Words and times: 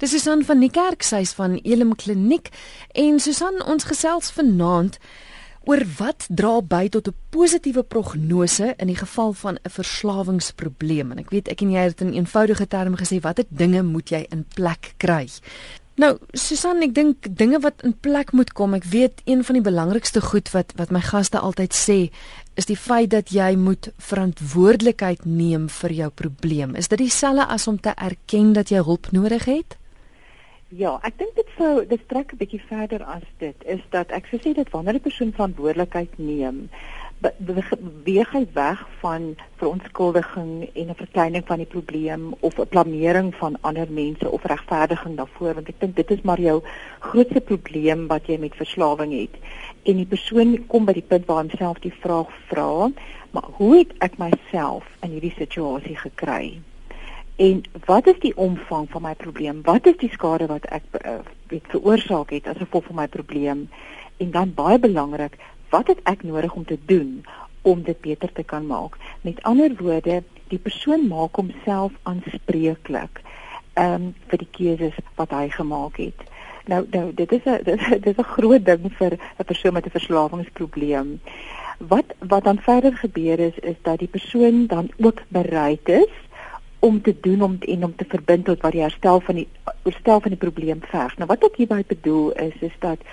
Dis 0.00 0.14
Susan 0.14 0.40
van 0.48 0.62
die 0.64 0.70
kerk, 0.72 1.02
sy's 1.04 1.34
van 1.36 1.58
Elim 1.60 1.90
Kliniek 1.92 2.46
en 2.96 3.18
Susan 3.20 3.58
ons 3.68 3.84
gesels 3.84 4.30
vanaand 4.32 4.94
oor 5.68 5.82
wat 5.98 6.24
dra 6.32 6.54
by 6.64 6.86
tot 6.88 7.08
'n 7.08 7.16
positiewe 7.28 7.82
prognose 7.84 8.72
in 8.78 8.88
die 8.88 8.96
geval 8.96 9.32
van 9.32 9.58
'n 9.60 9.68
verslawingsprobleem. 9.68 11.10
En 11.12 11.18
ek 11.18 11.30
weet 11.30 11.48
ek 11.48 11.60
en 11.60 11.70
jy 11.70 11.82
het 11.82 12.00
in 12.00 12.14
eenvoudige 12.14 12.66
terme 12.66 12.96
gesê 12.96 13.20
watter 13.20 13.44
dinge 13.48 13.82
moet 13.82 14.08
jy 14.08 14.26
in 14.30 14.46
plek 14.54 14.94
kry. 14.96 15.28
Nou, 15.96 16.18
Susan, 16.32 16.80
ek 16.82 16.94
dink 16.94 17.36
dinge 17.36 17.60
wat 17.60 17.82
in 17.82 17.92
plek 18.00 18.32
moet 18.32 18.52
kom. 18.52 18.74
Ek 18.74 18.84
weet 18.84 19.20
een 19.26 19.44
van 19.44 19.54
die 19.54 19.62
belangrikste 19.62 20.20
goed 20.20 20.50
wat 20.50 20.72
wat 20.76 20.90
my 20.90 21.00
gaste 21.00 21.38
altyd 21.38 21.74
sê, 21.74 22.10
is 22.54 22.64
die 22.64 22.76
feit 22.76 23.10
dat 23.10 23.28
jy 23.28 23.56
moet 23.56 23.92
verantwoordelikheid 23.98 25.24
neem 25.24 25.68
vir 25.68 25.92
jou 25.92 26.10
probleem. 26.10 26.74
Is 26.74 26.88
dit 26.88 26.98
dieselfde 26.98 27.46
as 27.46 27.66
om 27.66 27.80
te 27.80 27.92
erken 27.96 28.52
dat 28.52 28.68
jy 28.70 28.80
hulp 28.82 29.10
nodig 29.12 29.44
het? 29.44 29.79
Ja, 30.78 30.90
ek 31.02 31.16
dink 31.18 31.32
dit 31.34 31.48
sou 31.58 31.82
dit 31.90 32.02
trek 32.06 32.32
'n 32.32 32.36
bietjie 32.38 32.60
verder 32.68 33.02
as 33.02 33.24
dit 33.42 33.64
is 33.74 33.80
dat 33.90 34.12
ek 34.14 34.28
sou 34.30 34.38
sê 34.38 34.52
dat 34.54 34.70
wanneer 34.70 34.94
'n 34.94 35.06
persoon 35.06 35.32
verantwoordelikheid 35.32 36.12
neem, 36.18 36.70
beweeg 37.38 38.30
hy 38.32 38.44
weg 38.54 38.84
van 39.00 39.34
verontskuldiging 39.58 40.70
en 40.74 40.86
'n 40.88 41.00
verkleining 41.02 41.44
van 41.46 41.58
die 41.58 41.72
probleem 41.74 42.34
of 42.40 42.60
'n 42.60 42.68
planering 42.68 43.34
van 43.34 43.58
ander 43.60 43.90
mense 43.90 44.30
of 44.30 44.44
regverdiging 44.44 45.16
daarvoor 45.16 45.54
want 45.54 45.68
ek 45.68 45.80
dink 45.80 45.96
dit 45.96 46.10
is 46.10 46.22
maar 46.22 46.40
jou 46.40 46.62
grootste 47.00 47.40
probleem 47.40 48.06
wat 48.06 48.26
jy 48.26 48.38
met 48.38 48.54
verslawing 48.54 49.12
het. 49.12 49.34
En 49.82 49.96
die 49.96 50.06
persoon 50.06 50.66
kom 50.66 50.84
by 50.84 50.92
die 50.92 51.08
punt 51.08 51.26
waar 51.26 51.42
homself 51.42 51.78
die 51.78 51.98
vraag 52.00 52.30
vra, 52.46 52.90
maar 53.30 53.48
hoe 53.58 53.76
het 53.78 53.92
ek 53.98 54.18
myself 54.18 54.86
in 55.02 55.10
hierdie 55.10 55.34
situasie 55.36 55.96
gekry? 55.96 56.60
En 57.40 57.62
wat 57.84 58.06
is 58.06 58.18
die 58.20 58.36
omvang 58.36 58.90
van 58.90 59.02
my 59.02 59.14
probleem? 59.14 59.62
Wat 59.64 59.86
is 59.86 59.96
die 59.96 60.10
skade 60.12 60.46
wat 60.50 60.66
ek 60.76 60.82
uh, 60.98 61.14
weet 61.48 61.70
veroorsaak 61.72 62.34
het 62.36 62.50
as 62.52 62.60
gevolg 62.60 62.84
van 62.90 62.98
my 62.98 63.06
probleem? 63.08 63.62
En 64.20 64.30
dan 64.34 64.52
baie 64.54 64.78
belangrik, 64.78 65.38
wat 65.72 65.88
het 65.88 66.02
ek 66.04 66.22
nodig 66.22 66.52
om 66.52 66.66
te 66.68 66.76
doen 66.84 67.24
om 67.62 67.80
dit 67.82 68.00
beter 68.00 68.32
te 68.32 68.44
kan 68.44 68.66
maak? 68.66 69.00
Met 69.24 69.40
ander 69.48 69.72
woorde, 69.80 70.20
die 70.52 70.60
persoon 70.60 71.08
maak 71.08 71.40
homself 71.40 71.96
aanspreeklik 72.02 73.24
ehm 73.80 73.94
um, 73.94 74.14
vir 74.28 74.44
die 74.44 74.52
keuses 74.58 74.96
wat 75.16 75.32
hy 75.32 75.46
gemaak 75.56 75.96
het. 75.96 76.24
Nou 76.68 76.84
nou 76.92 77.06
dit 77.14 77.32
is 77.32 77.44
'n 77.48 77.64
dit 78.04 78.06
is 78.06 78.20
'n 78.20 78.32
groot 78.36 78.64
ding 78.64 78.90
vir 79.00 79.16
'n 79.16 79.48
persoon 79.48 79.72
met 79.72 79.86
'n 79.86 79.96
verslawingsprobleem. 79.96 81.20
Wat 81.78 82.12
wat 82.18 82.44
dan 82.44 82.58
verder 82.58 82.96
gebeur 82.96 83.38
is 83.38 83.58
is 83.58 83.80
dat 83.82 83.98
die 83.98 84.12
persoon 84.12 84.66
dan 84.66 84.90
ook 84.98 85.22
bereid 85.28 85.88
is 85.88 86.12
om 86.80 87.00
te 87.02 87.14
doen 87.20 87.42
om 87.42 87.56
en 87.60 87.84
om 87.84 87.96
te 87.96 88.04
verbind 88.08 88.44
tot 88.44 88.60
wat 88.60 88.72
die 88.72 88.84
herstel 88.84 89.20
van 89.20 89.34
die 89.34 89.48
herstel 89.82 90.20
van 90.20 90.30
die 90.30 90.40
probleem 90.40 90.80
verg. 90.92 91.16
Nou 91.18 91.28
wat 91.28 91.44
ek 91.44 91.60
hierby 91.60 91.82
bedoel 91.86 92.32
is 92.32 92.56
is 92.60 92.76
dat 92.84 93.04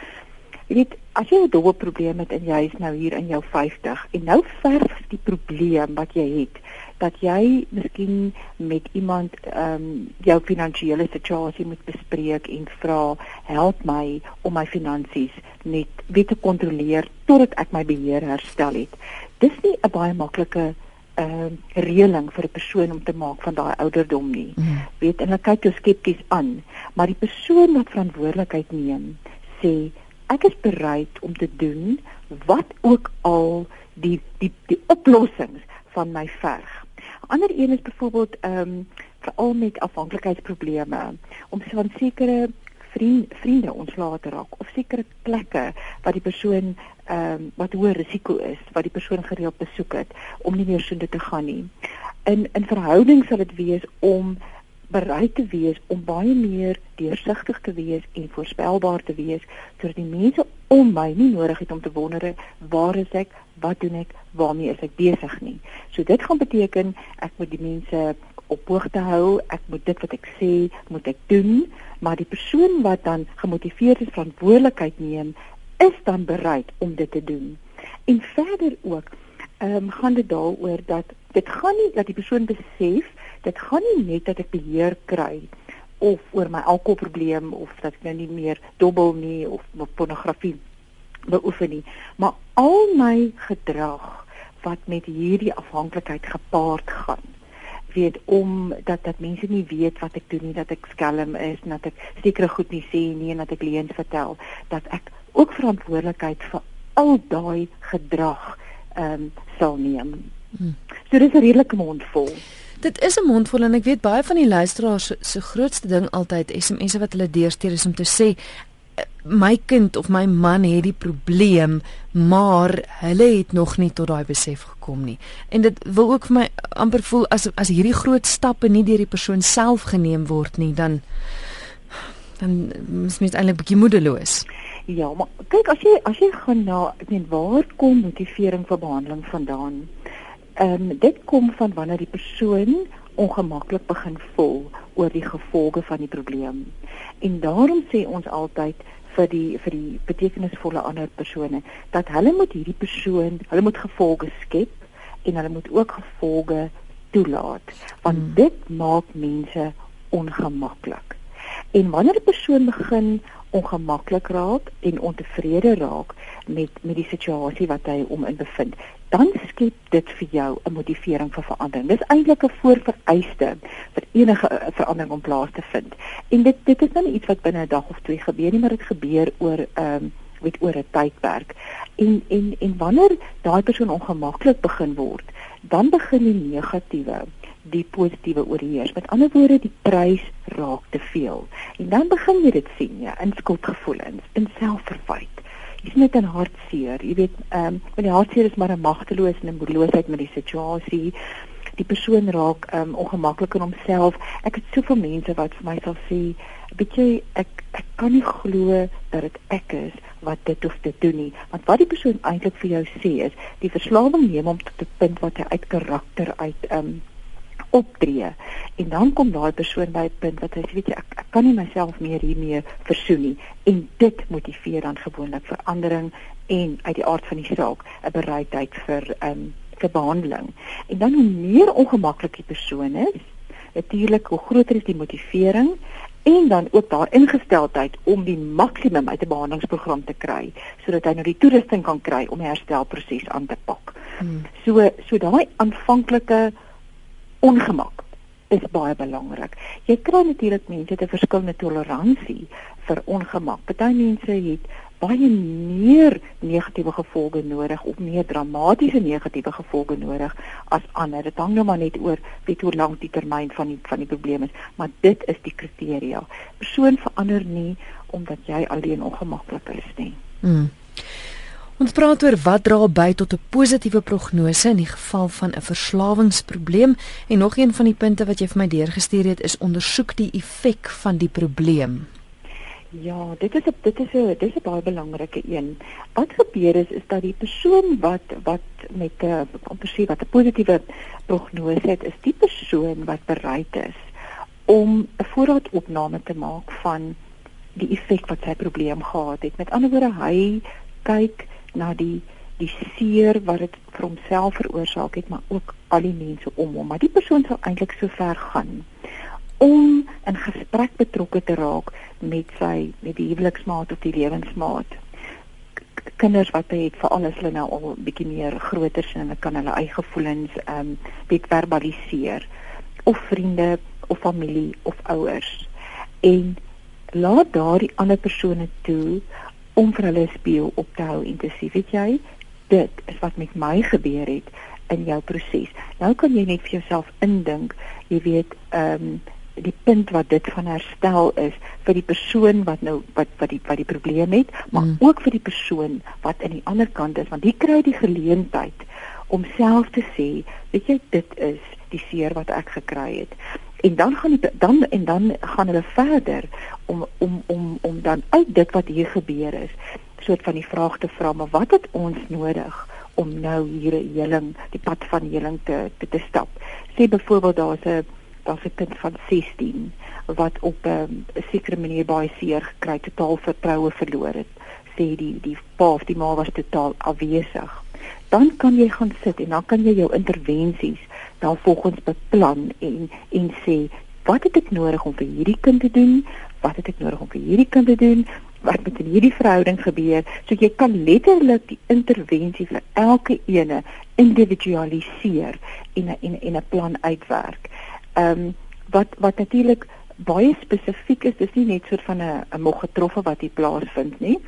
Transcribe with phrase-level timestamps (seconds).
[0.68, 3.42] jy weet as jy 'n dowe probleem het en jy is nou hier in jou
[3.52, 6.60] 50 en nou verg die probleem wat jy het
[6.98, 13.84] dat jy miskien met iemand ehm um, jou finansiële situasie moet bespreek en vra help
[13.86, 18.94] my om my finansies net weer te kontroleer totdat ek my beheer herstel het.
[19.38, 20.74] Dis nie 'n baie maklike
[21.20, 24.54] uh, reëling vir 'n persoon om te maak van daai ouderdom nie.
[24.56, 24.82] Mm.
[25.00, 29.18] Weet en hulle kyk jou skepties aan, maar die persoon wat verantwoordelikheid neem,
[29.62, 29.92] sê
[30.28, 32.00] ek is bereid om te doen
[32.46, 35.64] wat ook al die die die oplossings
[35.96, 36.86] van my verg.
[37.28, 38.88] 'n Ander een is byvoorbeeld ehm um,
[39.20, 41.16] veral met afhanklikheidsprobleme
[41.50, 42.50] om so 'n sekere
[42.92, 45.74] vriend, vriende ontslae te raak of sekere plekke
[46.04, 46.78] wat die persoon
[47.08, 50.84] ehm um, wat hoë risiko is wat die persoon gereeld besoek het om nie meer
[50.84, 51.64] soontoe te gaan nie.
[52.24, 54.38] In in verhouding sal dit wees om
[54.88, 59.44] bereid te wees om baie meer deursigtig te wees en voorspelbaar te wees
[59.80, 62.34] sodat die mense om my nie nodig het om te wonder
[62.72, 65.58] waar is ek, wat doen ek, waarmee is ek besig nie.
[65.92, 68.16] So dit gaan beteken ek moet die mense
[68.48, 70.52] op hoogte hou, ek moet dit wat ek sê,
[70.94, 71.66] moet ek doen,
[72.00, 75.34] maar die persoon wat dan gemotiveerd is verantwoordelikheid neem,
[75.78, 77.58] is dan bereid om dit te doen.
[78.06, 79.10] En verder ook,
[79.58, 83.06] ehm um, gaan dit daaroor dat dit gaan nie dat die persoon besef,
[83.42, 85.42] dit gaan nie net dat ek beheer kry
[85.98, 89.62] of oor my alkoholprobleem of dat ek nou nie meer dobbel nie of
[89.96, 90.56] pornografie
[91.28, 91.84] beoefen nie,
[92.16, 94.26] maar al my gedrag
[94.62, 97.26] wat met hierdie afhanklikheid gepaard gaan
[97.98, 101.62] weet om dat dat mense nie weet wat ek doen nie dat ek skelm is
[101.66, 104.38] en dat ek sekere goed nie sê nie en dat ek leuns vertel
[104.74, 106.62] dat ek ook verantwoordelikheid vir
[106.98, 108.58] al daai gedrag
[108.98, 110.14] ehm um, sal neem.
[110.58, 110.76] Hmm.
[111.10, 112.32] So dis 'n redelike mond vol.
[112.80, 115.40] Dit is 'n mond vol en ek weet baie van die luisteraars se so, so
[115.40, 118.36] grootste ding altyd SMS'e wat hulle deurstuur is om te sê
[119.24, 121.82] my kind of my man het die probleem,
[122.12, 125.18] maar hulle het nog nie tot daai besef gekom nie.
[125.50, 129.04] En dit wil ook vir my amper voel as as hierdie groot stappe nie deur
[129.04, 131.02] die persoon self geneem word nie, dan
[132.40, 132.72] dan
[133.08, 134.44] is mens eintlik bietjie moedeloos.
[134.88, 138.80] Ja, maar kyk as jy as jy gaan na ek meen waar kom motivering vir
[138.80, 139.82] behandeling vandaan?
[140.64, 142.86] Ehm um, dit kom van wanneer die persoon
[143.20, 144.62] ongemaklik begin voel
[144.96, 146.64] oor die gevolge van die probleem.
[147.20, 148.88] En daarom sê ons altyd
[149.18, 151.62] vir die vir die betekenisvolle ander persone
[151.92, 154.72] dat hulle moet hierdie persoon, hulle moet gevolge skep
[155.28, 156.70] en hulle moet ook gevolge
[157.12, 157.76] toelaat
[158.08, 158.34] want hmm.
[158.40, 159.72] dit maak mense
[160.16, 161.18] ongemaklik.
[161.76, 166.14] En wanneer 'n persoon begin ongemaklik raak en ontevrede raak
[166.46, 168.76] met met die situasie wat hy om in bevind,
[169.10, 171.88] dan skep dit vir jou 'n motivering vir verandering.
[171.88, 173.58] Dis eintlik 'n voorvereiste
[173.94, 175.94] vir enige eh, verandering om plaas te vind.
[176.28, 178.60] En dit dit is nou nie iets wat binne 'n dag of twee gebeur nie,
[178.60, 181.56] maar dit gebeur oor ehm um, met oor 'n tydperk.
[181.96, 185.26] En en en wanneer daai persoon ongemaklik begin word,
[185.62, 187.26] dan begin die negatiewe
[187.70, 188.94] die positiewe oorheers.
[188.94, 190.24] Met ander woorde, die prys
[190.58, 191.48] raak te veel.
[191.78, 195.46] En dan begin jy dit sien, ja, in skuldgevoelens, in selfverwyte
[195.84, 197.06] is net 'n hartseer.
[197.06, 200.20] Jy weet, ehm um, want die hartseer is maar 'n magteloos en 'n moedeloosheid met
[200.20, 201.14] die situasie.
[201.78, 204.16] die persoon raak um, ongemaklik in homself.
[204.44, 206.22] Ek het soveel mense wat vir my sal sê,
[206.80, 209.94] weet jy, ek ek kan nie glo dat dit ek is
[210.26, 211.34] wat dit hoef te doen nie.
[211.52, 214.90] Want wat die persoon eintlik vir jou sê is, die verslawing neem hom tot 'n
[214.98, 217.02] punt wat hy uit karakter uit um
[217.70, 218.32] optree.
[218.76, 221.26] En dan kom daai persoon by 'n punt wat hy sê, weet jy, ek, ek
[221.30, 223.38] kan nie myself meer hiermee versoen nie.
[223.64, 226.12] En dit motiveer dan gewoonlik verandering
[226.48, 230.54] en uit die aard van die saak 'n bereidheid vir um vir behandeling.
[230.88, 233.22] En dan hoe meer ongemaklik die persoon is,
[233.74, 235.78] natuurlik hoe groter is die motivering
[236.24, 240.52] en dan ook daar ingesteldheid om die maksimum uit 'n behandelingsprogram te kry
[240.86, 243.94] sodat hy nou die toerusting kan kry om die herstelproses aan te pak.
[244.20, 244.42] Hmm.
[244.66, 246.52] So so daai aanvanklike
[247.40, 248.04] ongemak
[248.48, 249.58] is baie belangrik.
[249.86, 252.48] Jy kry natuurlik mense 'n verskillende toleransie
[252.88, 253.60] vir ongemak.
[253.66, 254.64] Party mense het
[255.00, 260.36] baie meer negatiewe gevolge nodig of meer dramatiese negatiewe gevolge nodig
[260.74, 261.24] as ander.
[261.24, 264.10] Dit hang nou maar net oor weet hoe lank die termyn van die van die
[264.10, 266.24] probleem is, maar dit is die kriteria.
[266.58, 267.76] Persoon verander nie
[268.16, 270.14] omdat jy alleen ongemaklik is nie.
[270.40, 270.70] Hmm.
[271.78, 275.62] Ons praat oor wat dra by tot 'n positiewe prognose in die geval van 'n
[275.62, 276.96] verslawingsprobleem
[277.28, 280.32] en nog een van die punte wat jy vir my deurgestuur het is ondersoek die
[280.34, 282.08] effek van die probleem.
[282.90, 285.78] Ja, dit is 'n dit is 'n dis 'n baie belangrike een.
[286.14, 290.22] Wat gebeur is is dat die persoon wat wat met 'n om te sê wat
[290.22, 290.82] 'n positiewe
[291.26, 294.00] prognose het, is die persoon wat bereid is
[294.66, 297.16] om 'n voorraadopname te maak van
[297.74, 299.58] die effek wat sy probleem gehad het.
[299.58, 300.62] Met ander woorde, hy
[301.04, 302.22] kyk na die
[302.58, 306.88] die seer wat dit vir homself veroorsaak het, maar ook al die mense om hom.
[306.88, 308.80] Maar die persoon sou eintlik so ver gaan
[309.58, 314.98] om in gesprek betrokke te raak met sy met die huweliksmaat of die lewensmaat.
[316.22, 319.58] Kinders wat het vir alles hulle nou al bietjie meer groter sin en hulle kan
[319.58, 320.94] hulle eie gevoelens ehm um,
[321.30, 322.48] weet verbaliseer
[323.04, 325.68] of vriende of familie of ouers
[326.20, 326.58] en
[327.12, 329.22] laat daardie ander persone toe
[329.78, 332.10] om vir hulle speel op te hou en te sê weet jy
[332.74, 334.50] dit is wat met my gebeur het
[334.92, 335.72] in jou proses.
[336.00, 337.76] Nou kan jy net vir jouself indink,
[338.12, 339.18] jy weet ehm um,
[339.58, 341.56] die punt wat dit van herstel is
[341.88, 345.00] vir die persoon wat nou wat wat die wat die probleem het, maar mm.
[345.02, 348.86] ook vir die persoon wat aan die ander kant is want hy kry die geleentheid
[349.34, 350.28] om self te sê,
[350.76, 353.34] weet jy dit is die seer wat ek gekry het.
[353.78, 356.44] En dan gaan die dan en dan gaan hulle verder
[356.86, 359.74] om om om om dan uit dit wat hier gebeur is,
[360.20, 364.12] soort van die vraag te vra, maar wat het ons nodig om nou hier 'n
[364.14, 366.48] heling, die pad van heling te te, te stap?
[366.96, 368.06] Sê byvoorbeeld daar's 'n
[368.44, 369.94] daar's 'n kind van 16
[370.26, 374.52] wat op ehm, 'n um, sekere manier baie seer gekry, totaal vertroue verloor het.
[374.96, 377.84] Sê die die pa of die ma was totaal afwesig.
[378.30, 381.00] Dan kan jy gaan sit en dan kan jy jou intervensies
[381.40, 383.78] dan volgens beplan en en sê
[384.24, 386.26] wat het ek nodig om vir hierdie kind te doen?
[386.62, 388.26] Wat het ek nodig om vir hierdie kind te doen?
[388.62, 390.24] Wat met in hierdie verhouding gebeur?
[390.46, 393.84] So jy kan letterlik die intervensie vir elke ene
[394.16, 395.60] individualiseer
[395.94, 397.70] en en en 'n plan uitwerk
[398.18, 398.56] ehm um,
[398.90, 403.22] wat wat natuurlik baie spesifiek is, dis nie net so van 'n 'n mog getroffe
[403.22, 404.40] wat hier plaasvind nie.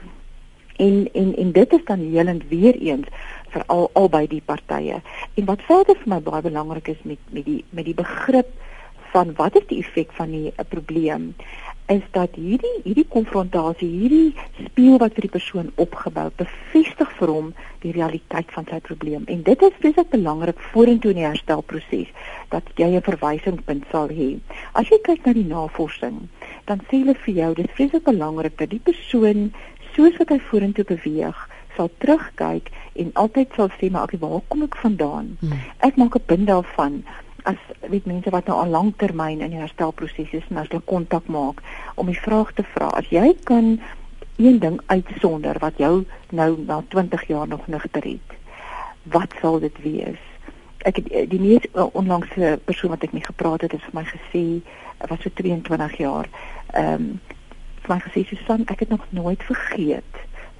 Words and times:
En 0.77 1.09
en 1.13 1.35
en 1.35 1.51
dit 1.51 1.73
is 1.73 1.85
dan 1.85 1.99
helend 1.99 2.43
weer 2.49 2.75
eens 2.75 3.07
vir 3.53 3.63
al 3.67 3.89
albei 3.93 4.27
die 4.27 4.41
partye. 4.45 5.01
En 5.35 5.45
wat 5.45 5.61
verder 5.67 5.95
vir 5.95 6.13
my 6.15 6.19
baie 6.21 6.41
belangrik 6.41 6.87
is 6.87 7.03
met 7.03 7.19
met 7.31 7.45
die 7.45 7.63
met 7.69 7.85
die 7.85 7.97
begrip 7.97 8.51
van 9.11 9.33
wat 9.35 9.55
is 9.55 9.65
die 9.67 9.79
effek 9.79 10.11
van 10.13 10.29
'n 10.33 10.53
probleem? 10.69 11.33
is 11.89 12.05
dat 12.13 12.35
hierdie 12.37 12.75
hierdie 12.83 13.07
konfrontasie, 13.09 13.87
hierdie 13.89 14.65
speel 14.67 14.99
wat 15.01 15.15
vir 15.17 15.25
die 15.25 15.33
persoon 15.33 15.71
opgebou, 15.81 16.27
bevestig 16.37 17.13
vir 17.17 17.31
hom 17.33 17.47
die 17.81 17.93
realiteit 17.95 18.51
van 18.53 18.67
sy 18.69 18.77
probleem. 18.85 19.25
En 19.33 19.41
dit 19.47 19.65
is 19.65 19.79
baie 19.81 20.05
belangrik 20.11 20.61
vorentoe 20.69 21.15
in 21.15 21.21
die 21.23 21.25
herstelproses 21.25 22.11
dat 22.53 22.69
jy 22.77 22.91
'n 22.93 23.07
verwysingpunt 23.09 23.89
sal 23.91 24.13
hê. 24.13 24.29
As 24.73 24.89
jy 24.89 24.99
kyk 25.01 25.25
na 25.25 25.33
die 25.33 25.49
navorsing, 25.49 26.29
dan 26.65 26.79
sê 26.85 27.01
hulle 27.01 27.17
vir 27.25 27.33
jou 27.33 27.53
dis 27.55 27.73
vreeslik 27.73 28.03
belangrik 28.03 28.57
dat 28.57 28.69
die 28.69 28.85
persoon 28.91 29.51
soos 29.95 30.17
wat 30.19 30.29
hy 30.29 30.39
vorentoe 30.39 30.85
beweeg, 30.85 31.48
sal 31.79 31.89
terugkyk 32.03 32.69
en 32.99 33.15
altyd 33.23 33.55
sal 33.55 33.71
sê 33.79 33.89
maar 33.91 34.11
ek 34.11 34.19
waar 34.19 34.43
kom 34.51 34.67
ek 34.67 34.75
vandaan? 34.83 35.33
Hmm. 35.39 35.65
Ek 35.79 35.95
maak 35.95 36.19
'n 36.19 36.27
punt 36.27 36.47
daarvan 36.51 37.03
as 37.43 37.59
weet 37.89 38.05
mense 38.05 38.29
wat 38.29 38.45
nou 38.45 38.57
al 38.59 38.73
lank 38.73 38.97
termyn 38.97 39.41
in 39.41 39.53
die 39.53 39.61
herstelproses 39.61 40.33
is 40.35 40.47
en 40.49 40.59
as 40.61 40.67
hulle 40.71 40.83
kontak 40.85 41.27
maak 41.31 41.61
om 41.95 42.09
die 42.11 42.19
vraag 42.19 42.51
te 42.57 42.65
vra 42.75 42.89
as 42.99 43.07
jy 43.13 43.31
kan 43.49 43.79
een 44.39 44.59
ding 44.59 44.79
uitsonder 44.85 45.59
wat 45.63 45.77
jou 45.77 46.05
nou 46.29 46.49
na 46.65 46.81
20 46.95 47.27
jaar 47.27 47.47
nog 47.47 47.67
nigter 47.67 48.03
het 48.03 48.35
wat 49.15 49.33
sal 49.41 49.59
dit 49.59 49.81
wees 49.83 50.21
ek 50.87 51.01
het 51.01 51.31
die 51.31 51.41
mees 51.41 51.65
onlangse 51.73 52.59
persoon 52.65 52.95
wat 52.95 53.03
ek 53.07 53.15
mee 53.15 53.25
gepraat 53.25 53.65
het 53.67 53.75
het 53.75 53.87
vir 53.87 53.97
my 53.99 54.05
gesê 54.11 54.45
was 55.11 55.23
so 55.23 55.33
22 55.41 55.97
jaar 55.97 56.29
ehm 56.73 56.93
um, 56.93 57.11
vir 57.79 57.95
my 57.95 58.01
gesê 58.05 58.25
Susan 58.27 58.67
ek 58.67 58.85
het 58.85 58.89
nog 58.89 59.05
nooit 59.15 59.43
vergeet 59.43 60.18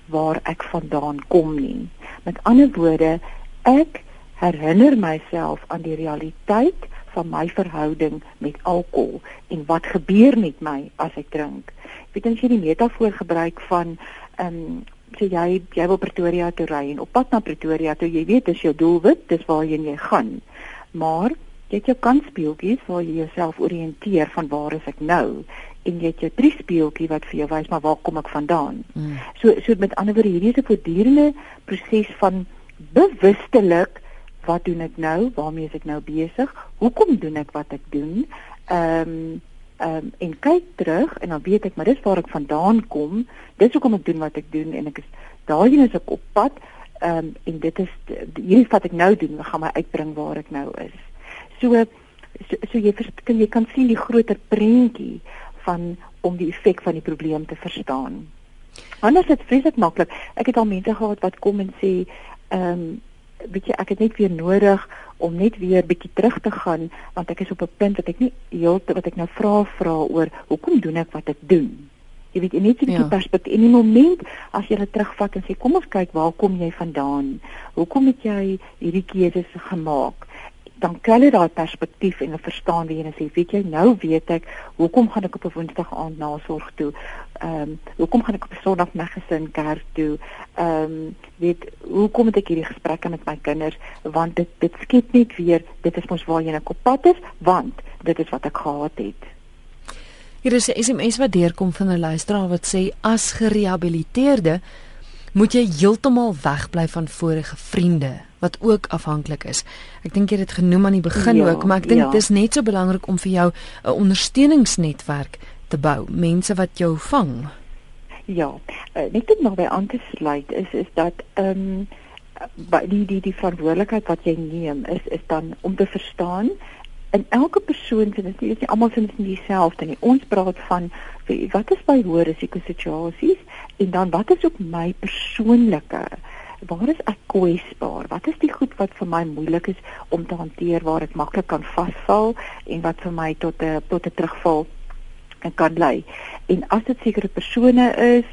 waar 0.09 0.39
ek 0.43 0.63
vandaan 0.71 1.23
kom 1.27 1.55
nie 1.59 1.87
met 2.23 2.39
ander 2.43 2.69
woorde 2.75 3.19
ek 3.67 4.03
herinner 4.39 4.95
myself 4.97 5.63
aan 5.67 5.83
die 5.83 5.97
realiteit 5.99 6.87
van 7.13 7.29
my 7.29 7.47
verhouding 7.49 8.21
met 8.37 8.55
alkohol 8.63 9.21
en 9.47 9.65
wat 9.65 9.89
gebeur 9.95 10.37
met 10.39 10.61
my 10.61 10.91
as 10.95 11.15
ek 11.19 11.31
drink. 11.33 11.73
Ek 12.09 12.19
weet 12.19 12.29
as 12.31 12.43
jy 12.43 12.51
die 12.53 12.61
metafoor 12.61 13.11
gebruik 13.17 13.59
van 13.71 13.97
ehm 14.37 14.47
um, 14.47 14.79
sê 15.17 15.25
jy 15.25 15.61
jy 15.73 15.85
wil 15.89 15.97
Pretoria 15.97 16.51
toe 16.53 16.67
ry 16.69 16.83
en 16.91 16.99
op 17.01 17.09
pad 17.11 17.31
na 17.33 17.39
Pretoria 17.41 17.95
toe 17.97 18.07
jy 18.07 18.27
weet 18.29 18.45
dis 18.45 18.61
jou 18.61 18.75
doelwit, 18.77 19.25
dis 19.27 19.45
waarheen 19.47 19.87
jy 19.89 19.95
gaan. 19.97 20.35
Maar 20.93 21.33
jy 21.69 21.79
het 21.79 21.89
jou 21.89 21.97
kanspeeltjies 22.05 22.85
waar 22.85 23.01
jy 23.01 23.17
jouself 23.23 23.59
oriënteer 23.59 24.29
van 24.35 24.47
waar 24.53 24.77
is 24.77 24.85
ek 24.89 25.01
nou 25.01 25.43
en 25.89 26.00
jy 26.01 26.12
het 26.13 26.24
jou 26.24 26.29
drie 26.38 26.51
speeltjie 26.58 27.10
wat 27.12 27.25
vir 27.29 27.41
jou 27.41 27.50
wys 27.51 27.69
maar 27.72 27.84
waar 27.86 28.00
kom 28.05 28.19
ek 28.22 28.29
vandaan. 28.34 28.84
Mm. 28.93 29.17
So 29.41 29.55
so 29.65 29.75
met 29.81 29.96
ander 30.00 30.15
woorde 30.17 30.31
hierdie 30.36 30.53
is 30.53 30.62
'n 30.62 30.69
voortdurende 30.69 31.34
proses 31.65 32.10
van 32.22 32.46
bewustelik 32.93 34.01
wat 34.46 34.65
doen 34.65 34.81
ek 34.81 34.98
nou? 34.98 35.31
Waarmee 35.36 35.65
is 35.65 35.77
ek 35.77 35.86
nou 35.86 36.00
besig? 36.01 36.50
Hoekom 36.81 37.17
doen 37.19 37.36
ek 37.36 37.51
wat 37.51 37.74
ek 37.75 37.86
doen? 37.89 38.25
Ehm 38.65 39.10
um, 39.10 39.41
ehm 39.79 39.96
um, 39.96 40.12
en 40.17 40.39
kyk 40.39 40.65
terug 40.75 41.17
en 41.24 41.29
dan 41.29 41.41
weet 41.43 41.65
ek 41.65 41.75
maar 41.75 41.88
dis 41.88 42.01
waar 42.03 42.19
ek 42.19 42.34
vandaan 42.34 42.81
kom. 42.88 43.27
Dis 43.58 43.72
hoekom 43.72 43.93
ek 43.93 44.05
doen 44.05 44.19
wat 44.19 44.38
ek 44.38 44.51
doen 44.51 44.74
en 44.74 44.88
ek 44.91 44.98
is 44.98 45.10
daarheen 45.46 45.88
is 45.88 45.96
ek 45.96 46.12
op 46.12 46.22
pad. 46.34 46.51
Ehm 47.00 47.17
um, 47.17 47.34
en 47.43 47.60
dit 47.60 47.79
is 47.79 47.93
hierdie 48.36 48.67
wat 48.69 48.86
ek 48.86 48.91
nou 48.91 49.15
doen, 49.15 49.43
gaan 49.43 49.63
my 49.63 49.72
uitbring 49.74 50.13
waar 50.13 50.38
ek 50.38 50.51
nou 50.51 50.67
is. 50.84 50.98
So 51.62 51.86
so, 52.48 52.55
so 52.72 52.77
jy 52.77 52.93
kan 53.24 53.39
jy 53.39 53.48
kan 53.48 53.67
sien 53.74 53.88
die 53.88 54.00
groter 54.00 54.38
prentjie 54.51 55.19
van 55.69 55.85
om 56.21 56.39
die 56.41 56.49
effek 56.49 56.81
van 56.81 56.97
die 56.97 57.05
probleem 57.05 57.45
te 57.45 57.55
verstaan. 57.55 58.25
Anders 58.99 59.27
is 59.27 59.38
dit 59.38 59.45
vreeslik 59.51 59.77
maklik. 59.77 60.11
Ek 60.35 60.49
het 60.51 60.57
al 60.57 60.67
mense 60.67 60.95
gehad 60.95 61.21
wat 61.25 61.39
kom 61.43 61.61
en 61.65 61.71
sê, 61.83 61.93
ehm 62.49 62.73
um, 62.73 62.89
weet 63.39 63.69
jy, 63.69 63.75
ek 63.79 63.93
het 63.93 64.01
net 64.03 64.17
weer 64.19 64.31
nodig 64.31 64.81
om 65.23 65.35
net 65.39 65.55
weer 65.59 65.85
bietjie 65.88 66.09
terug 66.13 66.39
te 66.43 66.51
gaan 66.51 66.89
want 67.15 67.29
ek 67.31 67.45
is 67.45 67.51
op 67.55 67.61
'n 67.63 67.77
punt 67.77 67.95
wat 67.95 68.09
ek 68.11 68.19
nie 68.19 68.33
heeltemal 68.49 68.99
wat 68.99 69.07
ek 69.07 69.15
nou 69.15 69.27
vra 69.31 69.63
vra 69.77 69.95
oor 69.95 70.27
hoekom 70.47 70.79
doen 70.79 70.97
ek 70.97 71.11
wat 71.11 71.29
ek 71.29 71.39
doen. 71.39 71.89
Jy 72.31 72.41
weet, 72.41 72.53
net 72.53 72.61
'n 72.61 72.85
bietjie 72.85 72.99
ja. 72.99 73.07
perspektief 73.07 73.53
in 73.53 73.61
die 73.61 73.69
moment 73.69 74.21
as 74.51 74.67
jy 74.67 74.75
dit 74.75 74.91
terugvat 74.91 75.35
en 75.35 75.43
sê 75.47 75.57
kom 75.57 75.75
ons 75.75 75.88
kyk 75.88 76.11
waar 76.11 76.31
kom 76.31 76.59
jy 76.59 76.71
vandaan? 76.71 77.39
Hoekom 77.73 78.05
het 78.07 78.21
jy 78.23 78.59
hierdie 78.79 79.05
keuses 79.05 79.51
gemaak? 79.71 80.27
Dan 80.79 80.95
kry 81.03 81.19
jy 81.24 81.29
daai 81.33 81.50
perspektief 81.50 82.21
en 82.21 82.33
'n 82.33 82.45
verstaan 82.48 82.88
wie 82.88 82.98
jy 83.03 83.12
sê 83.17 83.25
weet 83.33 83.51
jy 83.51 83.62
nou 83.63 83.98
weet 84.00 84.29
ek 84.29 84.43
hoekom 84.77 85.09
gaan 85.09 85.24
ek 85.24 85.36
op 85.36 85.45
'n 85.45 85.55
woensdag 85.55 85.89
aand 85.95 86.17
nasorg 86.17 86.71
toe? 86.75 86.91
Ehm 87.41 87.62
um, 87.62 87.79
hoekom 87.98 88.24
gaan 88.24 88.36
ek 88.36 88.45
op 88.45 88.51
'n 88.51 88.63
sonderdag 88.63 88.93
my 88.93 89.05
gesin 89.05 89.51
kerk 89.51 89.83
toe? 89.93 90.17
Ehm 90.55 90.83
um, 90.83 91.15
weet 91.36 91.65
hoekom 91.81 92.25
het 92.25 92.38
ek 92.38 92.48
hierdie 92.48 92.71
gesprekke 92.71 93.09
met 93.09 93.25
my 93.25 93.38
kinders? 93.41 93.77
Want 94.03 94.36
dit 94.36 94.48
dit 94.59 94.74
skep 94.81 95.12
net 95.12 95.36
weer. 95.36 95.63
Dit 95.81 95.98
is 95.98 96.07
mos 96.07 96.25
waar 96.25 96.41
jy 96.41 96.51
nou 96.51 96.62
op 96.63 96.77
pad 96.81 97.05
is 97.05 97.19
want 97.38 97.74
dit 98.03 98.19
is 98.19 98.29
wat 98.29 98.45
ek 98.45 98.57
gehad 98.57 98.95
het. 98.95 99.24
Hier 100.41 100.53
is 100.53 100.67
'n 100.67 100.83
SMS 100.83 101.17
wat 101.17 101.31
deurkom 101.31 101.74
van 101.74 101.88
'n 101.88 102.00
luisteraar 102.00 102.48
wat 102.48 102.75
sê 102.75 102.91
as 103.01 103.31
gerehabiliteerde 103.31 104.62
moet 105.33 105.53
jy 105.53 105.67
heeltemal 105.79 106.36
wegbly 106.41 106.88
van 106.88 107.07
vorige 107.07 107.55
vriende 107.55 108.28
wat 108.39 108.58
ook 108.60 108.88
afhanklik 108.88 109.43
is. 109.43 109.63
Ek 110.03 110.13
dink 110.13 110.29
jy 110.29 110.39
het 110.39 110.48
dit 110.48 110.58
genoem 110.62 110.86
aan 110.86 110.98
die 111.00 111.05
begin 111.05 111.41
ja, 111.41 111.50
ook, 111.51 111.65
maar 111.65 111.84
ek 111.84 111.88
dink 111.88 112.01
ja. 112.01 112.10
dit 112.12 112.22
is 112.22 112.29
net 112.29 112.53
so 112.53 112.63
belangrik 112.63 113.08
om 113.08 113.17
vir 113.17 113.31
jou 113.31 113.51
'n 113.84 113.89
ondersteuningsnetwerk 113.91 115.39
te 115.67 115.77
bou, 115.77 116.05
mense 116.10 116.53
wat 116.53 116.77
jou 116.77 116.98
vang. 116.98 117.48
Ja, 118.25 118.53
uh, 118.93 119.03
net 119.12 119.36
om 119.38 119.43
nog 119.43 119.53
by 119.53 119.65
aan 119.65 119.88
te 119.88 120.00
sluit 120.15 120.51
is 120.51 120.72
is 120.72 120.89
dat 120.93 121.13
ehm 121.34 121.50
um, 121.50 121.88
die 122.88 123.05
die 123.05 123.22
die 123.22 123.36
verantwoordelikheid 123.36 124.08
wat 124.08 124.19
jy 124.24 124.36
neem 124.38 124.86
is 124.86 125.03
is 125.12 125.24
dan 125.27 125.55
om 125.62 125.75
te 125.75 125.86
verstaan 125.86 126.50
in 127.12 127.25
elke 127.29 127.60
persoon 127.60 128.13
se 128.15 128.22
dit 128.22 128.41
is 128.41 128.60
nie 128.60 128.67
almal 128.69 128.89
is 128.93 129.15
nie 129.17 129.36
dieselfde 129.36 129.86
nie. 129.86 129.98
Ons 130.00 130.25
praat 130.29 130.58
van 130.67 130.91
wat 131.53 131.72
is 131.74 131.81
by 131.86 132.00
hoë 132.05 132.25
risiko 132.29 132.62
situasies 132.65 133.41
en 133.77 133.89
dan 133.96 134.13
wat 134.13 134.31
is 134.36 134.46
ook 134.46 134.60
my 134.60 134.93
persoonlike 135.00 136.05
waar 136.67 136.89
is 136.89 136.99
ek 137.05 137.17
kwesbaar? 137.31 138.07
Wat 138.07 138.27
is 138.27 138.37
die 138.41 138.51
goed 138.51 138.75
wat 138.79 138.91
vir 138.99 139.07
my 139.07 139.23
moeilik 139.27 139.67
is 139.71 139.79
om 140.09 140.25
te 140.27 140.35
hanteer 140.35 140.83
waar 140.83 141.05
ek 141.05 141.15
maklik 141.15 141.47
kan 141.47 141.63
vasval 141.75 142.35
en 142.65 142.81
wat 142.81 142.99
vir 143.05 143.15
my 143.15 143.33
tot 143.39 143.63
'n 143.63 143.81
tot 143.87 144.05
'n 144.05 144.15
terugval 144.15 144.67
kan 145.55 145.73
lei? 145.73 146.03
En 146.47 146.67
as 146.67 146.83
dit 146.83 146.97
sekere 147.03 147.27
persone 147.27 147.95
is, 147.95 148.27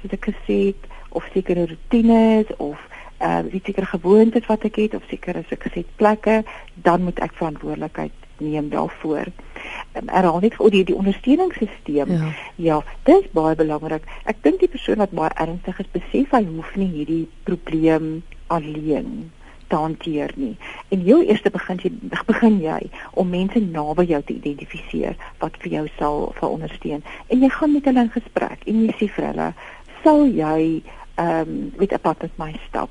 soos 0.00 0.12
ek 0.12 0.30
gesê 0.30 0.58
het, 0.66 0.82
of 1.08 1.28
sekere 1.32 1.66
rotines 1.66 2.46
of 2.56 2.78
uh 3.20 3.42
wie 3.50 3.62
sekere 3.64 3.86
gewoontes 3.86 4.46
wat 4.46 4.64
ek 4.64 4.76
het 4.76 4.94
of 4.94 5.02
sekere 5.08 5.44
so 5.48 5.56
gesê 5.56 5.84
plekke, 5.96 6.42
dan 6.74 7.02
moet 7.02 7.18
ek 7.18 7.34
verantwoordelikheid 7.38 8.12
neem 8.38 8.68
daarvoor. 8.68 9.26
Um, 9.92 10.08
herhaal 10.08 10.40
net 10.40 10.54
oor 10.60 10.70
die 10.72 10.84
die 10.88 10.96
ondersteuningssisteem. 10.96 12.12
Ja. 12.16 12.30
ja, 12.56 12.78
dis 13.04 13.28
baie 13.36 13.56
belangrik. 13.56 14.06
Ek 14.24 14.40
dink 14.46 14.62
die 14.64 14.70
persoon 14.72 15.02
wat 15.04 15.12
baie 15.12 15.32
ernstig 15.36 15.82
is, 15.84 15.90
besef 15.92 16.32
hy 16.32 16.44
hoef 16.48 16.70
nie 16.80 16.88
hierdie 16.94 17.26
probleem 17.44 18.22
alleen 18.52 19.30
te 19.72 19.76
hanteer 19.76 20.32
nie. 20.36 20.56
En 20.88 21.04
heel 21.04 21.22
eers 21.28 21.44
begin 21.44 21.78
jy 21.84 21.92
begin 22.28 22.58
jy 22.60 22.80
om 23.20 23.30
mense 23.32 23.60
naby 23.60 24.04
jou 24.10 24.22
te 24.22 24.34
identifiseer 24.38 25.16
wat 25.44 25.56
vir 25.60 25.76
jou 25.76 25.84
sal 25.98 26.18
vir 26.40 26.48
ondersteun. 26.48 27.04
En 27.28 27.44
jy 27.44 27.52
gaan 27.52 27.72
met 27.76 27.88
hulle 27.88 28.04
in 28.06 28.12
gesprek 28.16 28.66
en 28.68 28.82
jy 28.86 28.96
sê 28.98 29.08
vir 29.16 29.28
hulle, 29.30 29.52
"Sal 30.02 30.26
jy 30.26 30.82
ehm 31.16 31.40
um, 31.40 31.72
met 31.78 31.92
'n 31.92 32.04
pad 32.08 32.22
met 32.22 32.38
my 32.38 32.52
stap?" 32.68 32.90